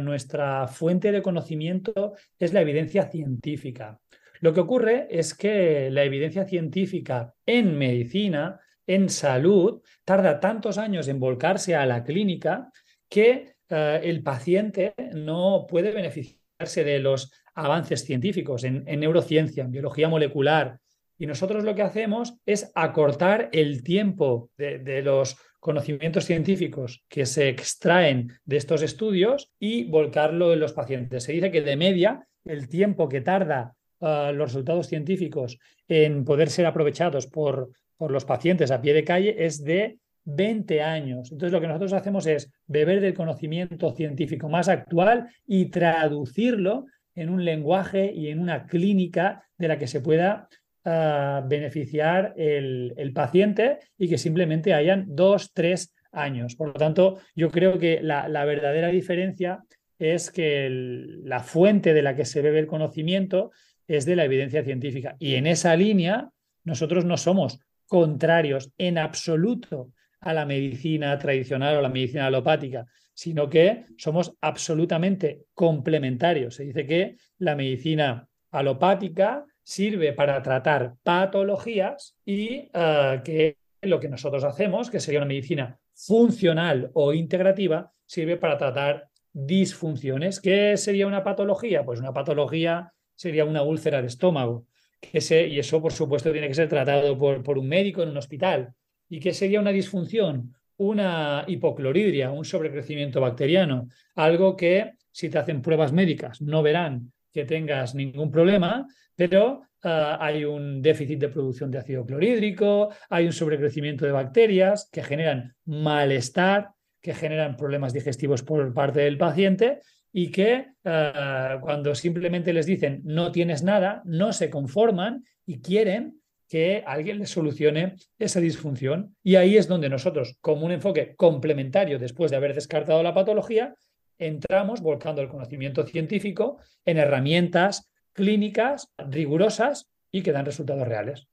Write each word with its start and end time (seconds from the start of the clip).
nuestra 0.00 0.66
fuente 0.66 1.12
de 1.12 1.22
conocimiento 1.22 2.14
es 2.38 2.52
la 2.52 2.60
evidencia 2.60 3.04
científica. 3.04 4.00
Lo 4.40 4.52
que 4.52 4.60
ocurre 4.60 5.06
es 5.10 5.34
que 5.34 5.90
la 5.90 6.02
evidencia 6.02 6.44
científica 6.44 7.34
en 7.46 7.78
medicina, 7.78 8.60
en 8.86 9.08
salud, 9.08 9.82
tarda 10.04 10.40
tantos 10.40 10.78
años 10.78 11.08
en 11.08 11.20
volcarse 11.20 11.74
a 11.74 11.86
la 11.86 12.04
clínica 12.04 12.70
que 13.08 13.56
eh, 13.68 14.00
el 14.02 14.22
paciente 14.22 14.94
no 15.14 15.66
puede 15.68 15.92
beneficiarse 15.92 16.84
de 16.84 16.98
los 16.98 17.32
avances 17.54 18.04
científicos 18.04 18.64
en, 18.64 18.84
neurociencia, 18.84 19.64
en 19.64 19.70
biología 19.70 20.08
molecular. 20.08 20.78
Y 21.16 21.26
nosotros 21.26 21.64
lo 21.64 21.74
que 21.74 21.82
hacemos 21.82 22.34
es 22.44 22.72
acortar 22.74 23.48
el 23.52 23.84
tiempo 23.84 24.50
de 24.56 25.00
los 25.02 25.36
conocimientos 25.64 26.26
científicos 26.26 27.04
que 27.08 27.24
se 27.24 27.48
extraen 27.48 28.32
de 28.44 28.58
estos 28.58 28.82
estudios 28.82 29.50
y 29.58 29.84
volcarlo 29.84 30.52
en 30.52 30.60
los 30.60 30.74
pacientes. 30.74 31.24
Se 31.24 31.32
dice 31.32 31.50
que 31.50 31.62
de 31.62 31.76
media 31.76 32.28
el 32.44 32.68
tiempo 32.68 33.08
que 33.08 33.22
tarda 33.22 33.74
los 33.98 34.52
resultados 34.52 34.88
científicos 34.88 35.58
en 35.88 36.26
poder 36.26 36.50
ser 36.50 36.66
aprovechados 36.66 37.26
por, 37.26 37.70
por 38.04 38.12
los 38.12 38.26
pacientes 38.26 38.70
a 38.70 38.82
pie 38.82 38.92
de 38.92 39.02
calle 39.02 39.34
es 39.46 39.64
de 39.64 39.96
20 40.26 40.82
años. 40.82 41.32
Entonces, 41.32 41.52
lo 41.52 41.60
que 41.62 41.68
nosotros 41.68 41.94
hacemos 41.94 42.26
es 42.26 42.52
beber 42.66 43.00
del 43.00 43.14
conocimiento 43.14 43.92
científico 43.92 44.46
más 44.46 44.68
actual 44.68 45.28
y 45.46 45.70
traducirlo 45.70 46.84
en 47.14 47.30
un 47.30 47.46
lenguaje 47.46 48.12
y 48.12 48.28
en 48.28 48.40
una 48.40 48.66
clínica 48.66 49.42
de 49.56 49.68
la 49.68 49.78
que 49.78 49.86
se 49.86 50.02
pueda 50.02 50.50
beneficiar 50.84 52.34
el, 52.36 53.12
paciente 53.14 53.78
y 53.96 54.06
que 54.06 54.18
simplemente 54.18 54.74
hayan 54.74 55.06
dos, 55.08 55.54
tres 55.54 55.94
años. 56.12 56.56
Por 56.56 56.68
lo 56.68 56.74
tanto, 56.74 57.20
yo 57.34 57.50
creo 57.50 57.78
que 57.78 58.02
la, 58.02 58.28
la 58.28 58.44
verdadera 58.44 58.88
diferencia 58.88 59.64
es 59.98 60.30
que 60.30 60.68
la 60.70 61.40
fuente 61.40 61.94
de 61.94 62.02
la 62.02 62.14
que 62.14 62.26
se 62.26 62.42
bebe 62.42 62.58
el 62.58 62.66
conocimiento 62.66 63.50
es 63.88 64.04
de 64.04 64.14
la 64.14 64.26
evidencia 64.26 64.62
científica. 64.62 65.16
Y 65.18 65.36
en 65.36 65.46
esa 65.46 65.74
línea, 65.74 66.28
nosotros 66.64 67.06
no 67.06 67.16
somos 67.16 67.63
contrarios 67.86 68.70
en 68.78 68.98
absoluto 68.98 69.90
a 70.20 70.32
la 70.32 70.46
medicina 70.46 71.18
tradicional 71.18 71.76
o 71.76 71.82
la 71.82 71.88
medicina 71.88 72.26
alopática, 72.26 72.86
sino 73.12 73.48
que 73.48 73.84
somos 73.96 74.36
absolutamente 74.40 75.46
complementarios. 75.54 76.56
Se 76.56 76.64
dice 76.64 76.86
que 76.86 77.16
la 77.38 77.54
medicina 77.54 78.28
alopática 78.50 79.44
sirve 79.62 80.12
para 80.12 80.40
tratar 80.42 80.94
patologías 81.02 82.16
y 82.24 82.70
eh, 82.72 83.20
que 83.24 83.58
lo 83.82 84.00
que 84.00 84.08
nosotros 84.08 84.44
hacemos, 84.44 84.90
que 84.90 85.00
sería 85.00 85.20
una 85.20 85.28
medicina 85.28 85.78
funcional 85.94 86.90
o 86.94 87.12
integrativa, 87.12 87.92
sirve 88.06 88.36
para 88.36 88.56
tratar 88.56 89.08
disfunciones. 89.32 90.40
¿Qué 90.40 90.76
sería 90.76 91.06
una 91.06 91.24
patología? 91.24 91.84
Pues 91.84 92.00
una 92.00 92.12
patología 92.12 92.92
sería 93.14 93.44
una 93.44 93.62
úlcera 93.62 94.00
de 94.00 94.08
estómago. 94.08 94.66
Y 95.12 95.58
eso, 95.58 95.82
por 95.82 95.92
supuesto, 95.92 96.32
tiene 96.32 96.48
que 96.48 96.54
ser 96.54 96.68
tratado 96.68 97.18
por, 97.18 97.42
por 97.42 97.58
un 97.58 97.68
médico 97.68 98.02
en 98.02 98.10
un 98.10 98.16
hospital. 98.16 98.72
¿Y 99.08 99.20
qué 99.20 99.32
sería 99.32 99.60
una 99.60 99.70
disfunción? 99.70 100.54
Una 100.76 101.44
hipocloridria, 101.46 102.30
un 102.30 102.44
sobrecrecimiento 102.44 103.20
bacteriano, 103.20 103.88
algo 104.16 104.56
que 104.56 104.92
si 105.10 105.28
te 105.28 105.38
hacen 105.38 105.62
pruebas 105.62 105.92
médicas 105.92 106.42
no 106.42 106.62
verán 106.62 107.12
que 107.32 107.44
tengas 107.44 107.94
ningún 107.94 108.30
problema, 108.30 108.86
pero 109.14 109.62
ah, 109.82 110.18
hay 110.20 110.44
un 110.44 110.82
déficit 110.82 111.18
de 111.18 111.28
producción 111.28 111.70
de 111.70 111.78
ácido 111.78 112.06
clorhídrico, 112.06 112.90
hay 113.10 113.26
un 113.26 113.32
sobrecrecimiento 113.32 114.04
de 114.04 114.12
bacterias 114.12 114.88
que 114.90 115.02
generan 115.02 115.54
malestar, 115.64 116.70
que 117.00 117.14
generan 117.14 117.56
problemas 117.56 117.92
digestivos 117.92 118.42
por 118.42 118.72
parte 118.72 119.00
del 119.00 119.18
paciente 119.18 119.80
y 120.16 120.30
que 120.30 120.68
eh, 120.84 121.58
cuando 121.60 121.92
simplemente 121.96 122.52
les 122.52 122.66
dicen 122.66 123.02
no 123.04 123.32
tienes 123.32 123.64
nada, 123.64 124.00
no 124.04 124.32
se 124.32 124.48
conforman 124.48 125.24
y 125.44 125.60
quieren 125.60 126.20
que 126.48 126.84
alguien 126.86 127.18
les 127.18 127.30
solucione 127.30 127.96
esa 128.16 128.38
disfunción. 128.38 129.16
Y 129.24 129.34
ahí 129.34 129.56
es 129.56 129.66
donde 129.66 129.88
nosotros, 129.88 130.38
como 130.40 130.66
un 130.66 130.70
enfoque 130.70 131.16
complementario 131.16 131.98
después 131.98 132.30
de 132.30 132.36
haber 132.36 132.54
descartado 132.54 133.02
la 133.02 133.12
patología, 133.12 133.74
entramos 134.16 134.82
volcando 134.82 135.20
el 135.20 135.28
conocimiento 135.28 135.84
científico 135.84 136.58
en 136.84 136.98
herramientas 136.98 137.90
clínicas 138.12 138.92
rigurosas 138.96 139.90
y 140.12 140.22
que 140.22 140.30
dan 140.30 140.46
resultados 140.46 140.86
reales. 140.86 141.26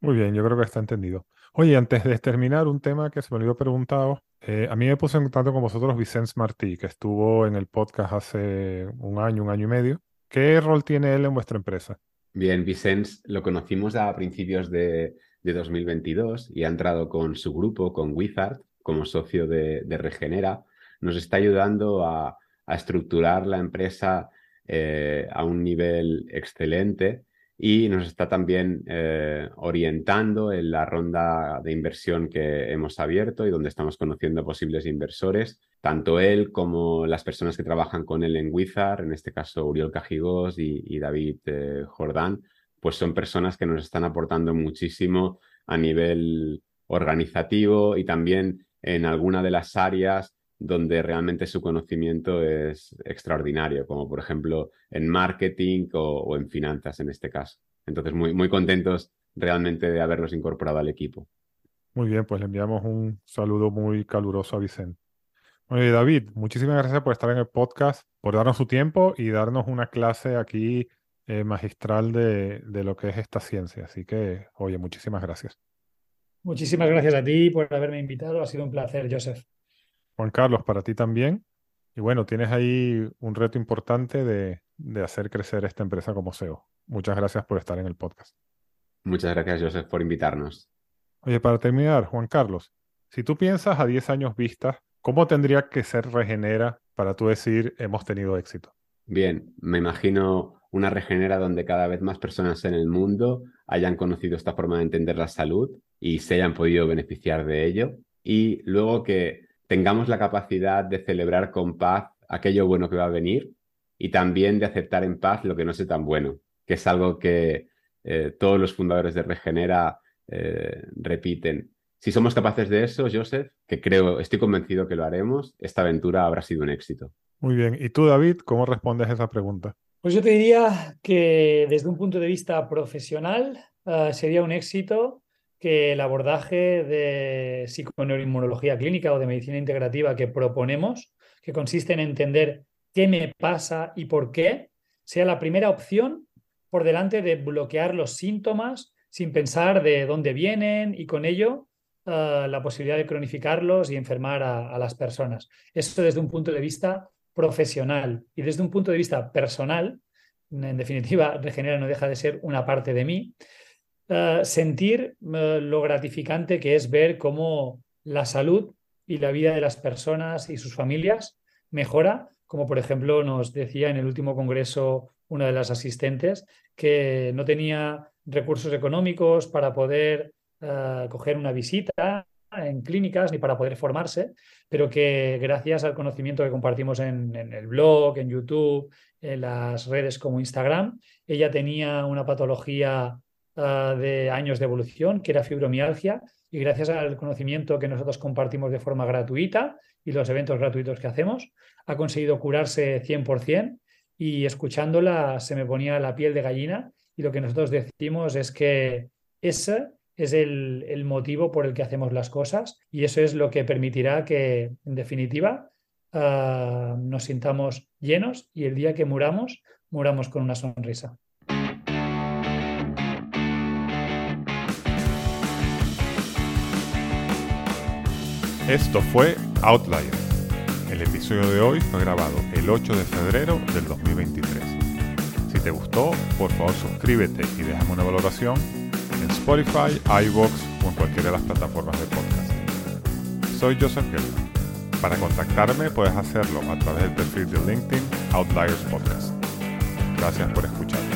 Muy 0.00 0.16
bien, 0.16 0.34
yo 0.34 0.44
creo 0.44 0.58
que 0.58 0.64
está 0.64 0.80
entendido. 0.80 1.24
Oye, 1.54 1.76
antes 1.76 2.04
de 2.04 2.18
terminar, 2.18 2.66
un 2.66 2.80
tema 2.80 3.10
que 3.10 3.22
se 3.22 3.28
me 3.30 3.36
olvidó 3.36 3.56
preguntado. 3.56 4.20
Eh, 4.44 4.66
a 4.68 4.74
mí 4.74 4.88
me 4.88 4.96
puse 4.96 5.18
en 5.18 5.24
contacto 5.24 5.52
con 5.52 5.62
vosotros 5.62 5.96
Vicente 5.96 6.32
Martí, 6.34 6.76
que 6.76 6.86
estuvo 6.86 7.46
en 7.46 7.54
el 7.54 7.66
podcast 7.66 8.12
hace 8.12 8.86
un 8.98 9.20
año, 9.20 9.44
un 9.44 9.50
año 9.50 9.66
y 9.66 9.70
medio. 9.70 10.02
¿Qué 10.28 10.60
rol 10.60 10.82
tiene 10.82 11.14
él 11.14 11.24
en 11.24 11.34
vuestra 11.34 11.58
empresa? 11.58 12.00
Bien, 12.34 12.64
Vicente 12.64 13.10
lo 13.26 13.42
conocimos 13.42 13.94
a 13.94 14.14
principios 14.16 14.70
de, 14.70 15.14
2022 15.44 16.50
y 16.54 16.64
ha 16.64 16.68
entrado 16.68 17.08
con 17.08 17.36
su 17.36 17.52
grupo, 17.52 17.92
con 17.92 18.12
Wizard, 18.14 18.60
como 18.82 19.04
socio 19.04 19.46
de, 19.46 19.84
Regenera. 19.88 20.64
Nos 21.00 21.16
está 21.16 21.36
ayudando 21.36 22.04
a, 22.04 22.36
estructurar 22.66 23.46
la 23.46 23.58
empresa 23.58 24.30
eh, 24.66 25.28
a 25.30 25.44
un 25.44 25.62
nivel 25.62 26.26
excelente 26.30 27.24
y 27.64 27.88
nos 27.88 28.08
está 28.08 28.28
también 28.28 28.82
eh, 28.88 29.48
orientando 29.54 30.52
en 30.52 30.72
la 30.72 30.84
ronda 30.84 31.60
de 31.62 31.70
inversión 31.70 32.28
que 32.28 32.72
hemos 32.72 32.98
abierto 32.98 33.46
y 33.46 33.50
donde 33.50 33.68
estamos 33.68 33.96
conociendo 33.96 34.44
posibles 34.44 34.84
inversores. 34.84 35.60
Tanto 35.80 36.18
él 36.18 36.50
como 36.50 37.06
las 37.06 37.22
personas 37.22 37.56
que 37.56 37.62
trabajan 37.62 38.04
con 38.04 38.24
él 38.24 38.34
en 38.34 38.48
Wizard, 38.50 39.04
en 39.04 39.12
este 39.12 39.32
caso 39.32 39.64
Uriol 39.64 39.92
Cajigos 39.92 40.58
y, 40.58 40.98
David 40.98 41.36
eh, 41.44 41.84
Jordán, 41.86 42.42
pues 42.80 42.96
son 42.96 43.14
personas 43.14 43.56
que 43.56 43.66
nos 43.66 43.84
están 43.84 44.02
aportando 44.02 44.52
muchísimo 44.54 45.38
a 45.68 45.78
nivel 45.78 46.64
organizativo 46.88 47.96
y 47.96 48.04
también 48.04 48.66
en 48.82 49.04
alguna 49.04 49.40
de 49.40 49.52
las 49.52 49.76
áreas 49.76 50.34
donde 50.64 51.02
realmente 51.02 51.46
su 51.46 51.60
conocimiento 51.60 52.42
es 52.42 52.94
extraordinario, 53.04 53.86
como 53.86 54.08
por 54.08 54.20
ejemplo 54.20 54.70
en 54.90 55.08
marketing 55.08 55.88
o, 55.94 56.36
en 56.36 56.48
finanzas 56.48 57.00
en 57.00 57.10
este 57.10 57.28
caso. 57.28 57.58
Entonces, 57.84 58.12
muy, 58.12 58.32
muy 58.32 58.48
contentos 58.48 59.10
realmente 59.34 59.90
de 59.90 60.00
haberlos 60.00 60.32
incorporado 60.32 60.78
al 60.78 60.88
equipo. 60.88 61.26
Muy 61.94 62.08
bien, 62.08 62.24
pues 62.24 62.40
le 62.40 62.46
enviamos 62.46 62.84
un 62.84 63.20
saludo 63.24 63.70
muy 63.70 64.04
caluroso 64.04 64.56
a 64.56 64.60
Vicente. 64.60 65.00
Oye, 65.66 65.90
David, 65.90 66.30
muchísimas 66.34 66.76
gracias 66.76 67.02
por 67.02 67.12
estar 67.12 67.30
en 67.30 67.38
el 67.38 67.48
podcast, 67.48 68.06
por 68.20 68.36
darnos 68.36 68.56
su 68.56 68.66
tiempo 68.66 69.14
y 69.16 69.30
darnos 69.30 69.66
una 69.66 69.88
clase 69.88 70.36
aquí 70.36 70.88
eh, 71.26 71.44
magistral 71.44 72.12
de, 72.12 72.60
de 72.60 72.84
lo 72.84 72.94
que 72.94 73.08
es 73.08 73.18
esta 73.18 73.40
ciencia. 73.40 73.86
Así 73.86 74.04
que, 74.04 74.46
oye, 74.54 74.78
muchísimas 74.78 75.22
gracias. 75.22 75.58
Muchísimas 76.44 76.88
gracias 76.88 77.14
a 77.14 77.24
ti 77.24 77.50
por 77.50 77.72
haberme 77.72 77.98
invitado. 77.98 78.42
Ha 78.42 78.46
sido 78.46 78.64
un 78.64 78.70
placer, 78.70 79.08
Joseph. 79.10 79.44
Juan 80.16 80.30
Carlos, 80.30 80.62
para 80.64 80.82
ti 80.82 80.94
también. 80.94 81.44
Y 81.94 82.00
bueno, 82.00 82.24
tienes 82.24 82.50
ahí 82.50 83.08
un 83.20 83.34
reto 83.34 83.58
importante 83.58 84.24
de, 84.24 84.60
hacer 85.02 85.30
crecer 85.30 85.64
esta 85.64 85.82
empresa 85.82 86.14
como 86.14 86.32
SEO. 86.32 86.66
Muchas 86.86 87.16
gracias 87.16 87.44
por 87.44 87.58
estar 87.58 87.78
en 87.78 87.86
el 87.86 87.94
podcast. 87.94 88.34
Muchas 89.04 89.34
gracias, 89.34 89.62
Joseph, 89.62 89.88
por 89.88 90.00
invitarnos. 90.00 90.70
Oye, 91.20 91.38
para 91.40 91.58
terminar, 91.58 92.06
Juan 92.06 92.26
Carlos, 92.26 92.72
si 93.10 93.22
tú 93.22 93.36
piensas 93.36 93.78
a 93.78 93.86
10 93.86 94.10
años 94.10 94.36
vista, 94.36 94.80
¿cómo 95.00 95.26
tendría 95.26 95.68
que 95.68 95.84
ser 95.84 96.10
Regenera 96.10 96.80
para 96.94 97.14
tú 97.14 97.28
decir 97.28 97.74
hemos 97.78 98.04
tenido 98.04 98.36
éxito? 98.38 98.74
Bien, 99.06 99.54
me 99.60 99.78
imagino 99.78 100.62
una 100.70 100.88
Regenera 100.88 101.38
donde 101.38 101.64
cada 101.64 101.86
vez 101.86 102.00
más 102.00 102.18
personas 102.18 102.64
en 102.64 102.74
el 102.74 102.86
mundo 102.86 103.44
hayan 103.66 103.96
conocido 103.96 104.36
esta 104.36 104.54
forma 104.54 104.78
de 104.78 104.84
entender 104.84 105.16
la 105.16 105.28
salud 105.28 105.70
y 106.00 106.20
se 106.20 106.34
hayan 106.34 106.54
podido 106.54 106.86
beneficiar 106.86 107.44
de 107.44 107.66
ello. 107.66 107.98
Y 108.24 108.62
luego 108.64 109.02
que 109.02 109.46
tengamos 109.72 110.06
la 110.06 110.18
capacidad 110.18 110.84
de 110.84 111.02
celebrar 111.02 111.50
con 111.50 111.78
paz 111.78 112.10
aquello 112.28 112.66
bueno 112.66 112.90
que 112.90 112.96
va 112.96 113.06
a 113.06 113.08
venir 113.08 113.54
y 113.96 114.10
también 114.10 114.58
de 114.58 114.66
aceptar 114.66 115.02
en 115.02 115.18
paz 115.18 115.46
lo 115.46 115.56
que 115.56 115.64
no 115.64 115.70
es 115.70 115.86
tan 115.86 116.04
bueno, 116.04 116.40
que 116.66 116.74
es 116.74 116.86
algo 116.86 117.18
que 117.18 117.68
eh, 118.04 118.36
todos 118.38 118.60
los 118.60 118.74
fundadores 118.74 119.14
de 119.14 119.22
Regenera 119.22 119.98
eh, 120.28 120.82
repiten. 120.94 121.70
Si 121.98 122.12
somos 122.12 122.34
capaces 122.34 122.68
de 122.68 122.84
eso, 122.84 123.06
Joseph, 123.10 123.50
que 123.66 123.80
creo, 123.80 124.20
estoy 124.20 124.38
convencido 124.38 124.86
que 124.86 124.94
lo 124.94 125.04
haremos, 125.04 125.54
esta 125.58 125.80
aventura 125.80 126.26
habrá 126.26 126.42
sido 126.42 126.64
un 126.64 126.68
éxito. 126.68 127.10
Muy 127.40 127.56
bien. 127.56 127.74
¿Y 127.80 127.88
tú, 127.88 128.04
David, 128.04 128.40
cómo 128.44 128.66
respondes 128.66 129.08
a 129.08 129.14
esa 129.14 129.30
pregunta? 129.30 129.74
Pues 130.02 130.12
yo 130.12 130.20
te 130.20 130.28
diría 130.28 130.98
que 131.02 131.66
desde 131.70 131.88
un 131.88 131.96
punto 131.96 132.20
de 132.20 132.26
vista 132.26 132.68
profesional 132.68 133.58
eh, 133.86 134.10
sería 134.12 134.42
un 134.42 134.52
éxito 134.52 135.21
que 135.62 135.92
el 135.92 136.00
abordaje 136.00 136.82
de 136.82 137.66
psiconeuroinmunología 137.68 138.76
clínica 138.76 139.12
o 139.12 139.20
de 139.20 139.28
medicina 139.28 139.56
integrativa 139.56 140.16
que 140.16 140.26
proponemos, 140.26 141.14
que 141.40 141.52
consiste 141.52 141.92
en 141.92 142.00
entender 142.00 142.64
qué 142.92 143.06
me 143.06 143.32
pasa 143.38 143.92
y 143.94 144.06
por 144.06 144.32
qué, 144.32 144.70
sea 145.04 145.24
la 145.24 145.38
primera 145.38 145.70
opción 145.70 146.26
por 146.68 146.82
delante 146.82 147.22
de 147.22 147.36
bloquear 147.36 147.94
los 147.94 148.16
síntomas 148.16 148.92
sin 149.08 149.30
pensar 149.30 149.84
de 149.84 150.04
dónde 150.04 150.32
vienen 150.32 150.96
y 150.98 151.06
con 151.06 151.24
ello 151.24 151.68
eh, 152.06 152.46
la 152.48 152.60
posibilidad 152.60 152.96
de 152.96 153.06
cronificarlos 153.06 153.88
y 153.92 153.94
enfermar 153.94 154.42
a, 154.42 154.76
las 154.80 154.96
personas. 154.96 155.48
Esto 155.72 156.02
desde 156.02 156.18
un 156.18 156.28
punto 156.28 156.50
de 156.50 156.58
vista 156.58 157.08
profesional 157.32 158.24
y 158.34 158.42
desde 158.42 158.62
un 158.62 158.70
punto 158.72 158.90
de 158.90 158.98
vista 158.98 159.30
personal, 159.30 160.00
en 160.50 160.76
definitiva, 160.76 161.38
Regenera 161.40 161.78
no 161.78 161.86
deja 161.86 162.08
de 162.08 162.16
ser 162.16 162.40
una 162.42 162.66
parte 162.66 162.92
de 162.94 163.04
mí, 163.04 163.36
eh, 164.08 164.40
sentir 164.44 165.16
eh, 165.34 165.60
lo 165.62 165.80
gratificante 165.80 166.60
que 166.60 166.74
es 166.74 166.90
ver 166.90 167.18
cómo 167.18 167.82
la 168.04 168.24
salud 168.24 168.74
y 169.06 169.18
la 169.18 169.30
vida 169.30 169.54
de 169.54 169.60
las 169.60 169.76
personas 169.76 170.50
y 170.50 170.56
sus 170.56 170.74
familias 170.74 171.38
mejora, 171.70 172.30
como 172.46 172.66
por 172.66 172.78
ejemplo 172.78 173.22
nos 173.24 173.52
decía 173.52 173.88
en 173.88 173.96
el 173.96 174.06
último 174.06 174.34
congreso 174.34 175.08
una 175.28 175.46
de 175.46 175.52
las 175.52 175.70
asistentes, 175.70 176.44
que 176.76 177.32
no 177.34 177.44
tenía 177.44 178.10
recursos 178.26 178.72
económicos 178.72 179.46
para 179.46 179.72
poder 179.72 180.34
uh, 180.60 181.08
coger 181.08 181.36
una 181.36 181.52
visita 181.52 182.26
en 182.56 182.82
clínicas 182.82 183.32
ni 183.32 183.38
para 183.38 183.56
poder 183.56 183.76
formarse, 183.76 184.34
pero 184.68 184.90
que 184.90 185.38
gracias 185.40 185.84
al 185.84 185.94
conocimiento 185.94 186.44
que 186.44 186.50
compartimos 186.50 187.00
en, 187.00 187.34
el 187.34 187.66
blog, 187.66 188.18
en 188.18 188.28
YouTube, 188.28 188.92
en 189.20 189.40
las 189.40 189.86
redes 189.86 190.18
como 190.18 190.38
Instagram, 190.38 191.00
ella 191.26 191.50
tenía 191.50 192.04
una 192.04 192.26
patología 192.26 193.18
uh, 193.56 193.96
de 193.96 194.30
años 194.30 194.58
de 194.58 194.64
evolución, 194.64 195.20
que 195.20 195.32
era 195.32 195.44
fibromialgia, 195.44 196.22
y 196.50 196.58
gracias 196.60 196.90
al 196.90 197.16
conocimiento 197.16 197.78
que 197.78 197.88
nosotros 197.88 198.18
compartimos 198.18 198.70
de 198.70 198.78
forma 198.78 199.06
gratuita 199.06 199.78
y 200.04 200.12
los 200.12 200.28
eventos 200.28 200.58
gratuitos 200.58 201.00
que 201.00 201.06
hacemos, 201.06 201.50
ha 201.86 201.96
conseguido 201.96 202.38
curarse 202.38 203.02
100% 203.02 203.78
y 204.18 204.44
escuchándola 204.44 205.40
se 205.40 205.56
me 205.56 205.66
ponía 205.66 205.98
la 205.98 206.14
piel 206.14 206.34
de 206.34 206.42
gallina 206.42 206.92
y 207.16 207.22
lo 207.22 207.32
que 207.32 207.40
nosotros 207.40 207.70
decimos 207.70 208.36
es 208.36 208.52
que 208.52 209.08
ese 209.40 209.88
es 210.16 210.32
el, 210.32 211.04
motivo 211.04 211.50
por 211.50 211.66
el 211.66 211.74
que 211.74 211.82
hacemos 211.82 212.12
las 212.12 212.30
cosas 212.30 212.78
y 212.90 213.04
eso 213.04 213.20
es 213.20 213.34
lo 213.34 213.50
que 213.50 213.64
permitirá 213.64 214.24
que, 214.24 214.72
en 214.84 214.94
definitiva, 214.94 215.70
ah, 216.12 216.96
nos 216.98 217.24
sintamos 217.24 217.88
llenos 217.98 218.50
y 218.52 218.64
el 218.64 218.74
día 218.74 218.94
que 218.94 219.04
muramos, 219.04 219.62
muramos 219.90 220.28
con 220.28 220.42
una 220.42 220.54
sonrisa. 220.54 221.16
Esto 228.72 229.02
fue 229.02 229.36
Outlier. 229.60 230.10
El 230.90 231.02
episodio 231.02 231.46
de 231.50 231.60
hoy 231.60 231.78
fue 231.78 232.00
grabado 232.00 232.32
el 232.54 232.70
8 232.70 232.96
de 232.96 233.04
febrero 233.04 233.60
del 233.74 233.84
2023. 233.84 234.64
Si 235.52 235.60
te 235.60 235.70
gustó, 235.70 236.12
por 236.38 236.50
favor 236.52 236.72
suscríbete 236.72 237.42
y 237.58 237.64
déjame 237.64 237.92
una 237.92 238.04
valoración 238.04 238.54
en 239.22 239.30
Spotify, 239.30 240.00
iVoox 240.24 240.50
o 240.86 240.88
en 240.88 240.94
cualquiera 240.94 241.24
de 241.24 241.32
las 241.32 241.42
plataformas 241.42 242.00
de 242.00 242.06
podcast. 242.06 243.60
Soy 243.60 243.76
Joseph 243.78 244.06
Gelman. 244.06 244.50
Para 245.02 245.16
contactarme 245.16 245.90
puedes 245.90 246.16
hacerlo 246.16 246.62
a 246.72 246.78
través 246.78 247.02
del 247.02 247.12
perfil 247.12 247.50
de 247.50 247.74
LinkedIn 247.74 248.02
Outliers 248.32 248.80
Podcast. 248.90 249.34
Gracias 250.16 250.50
por 250.52 250.64
escuchar. 250.64 251.11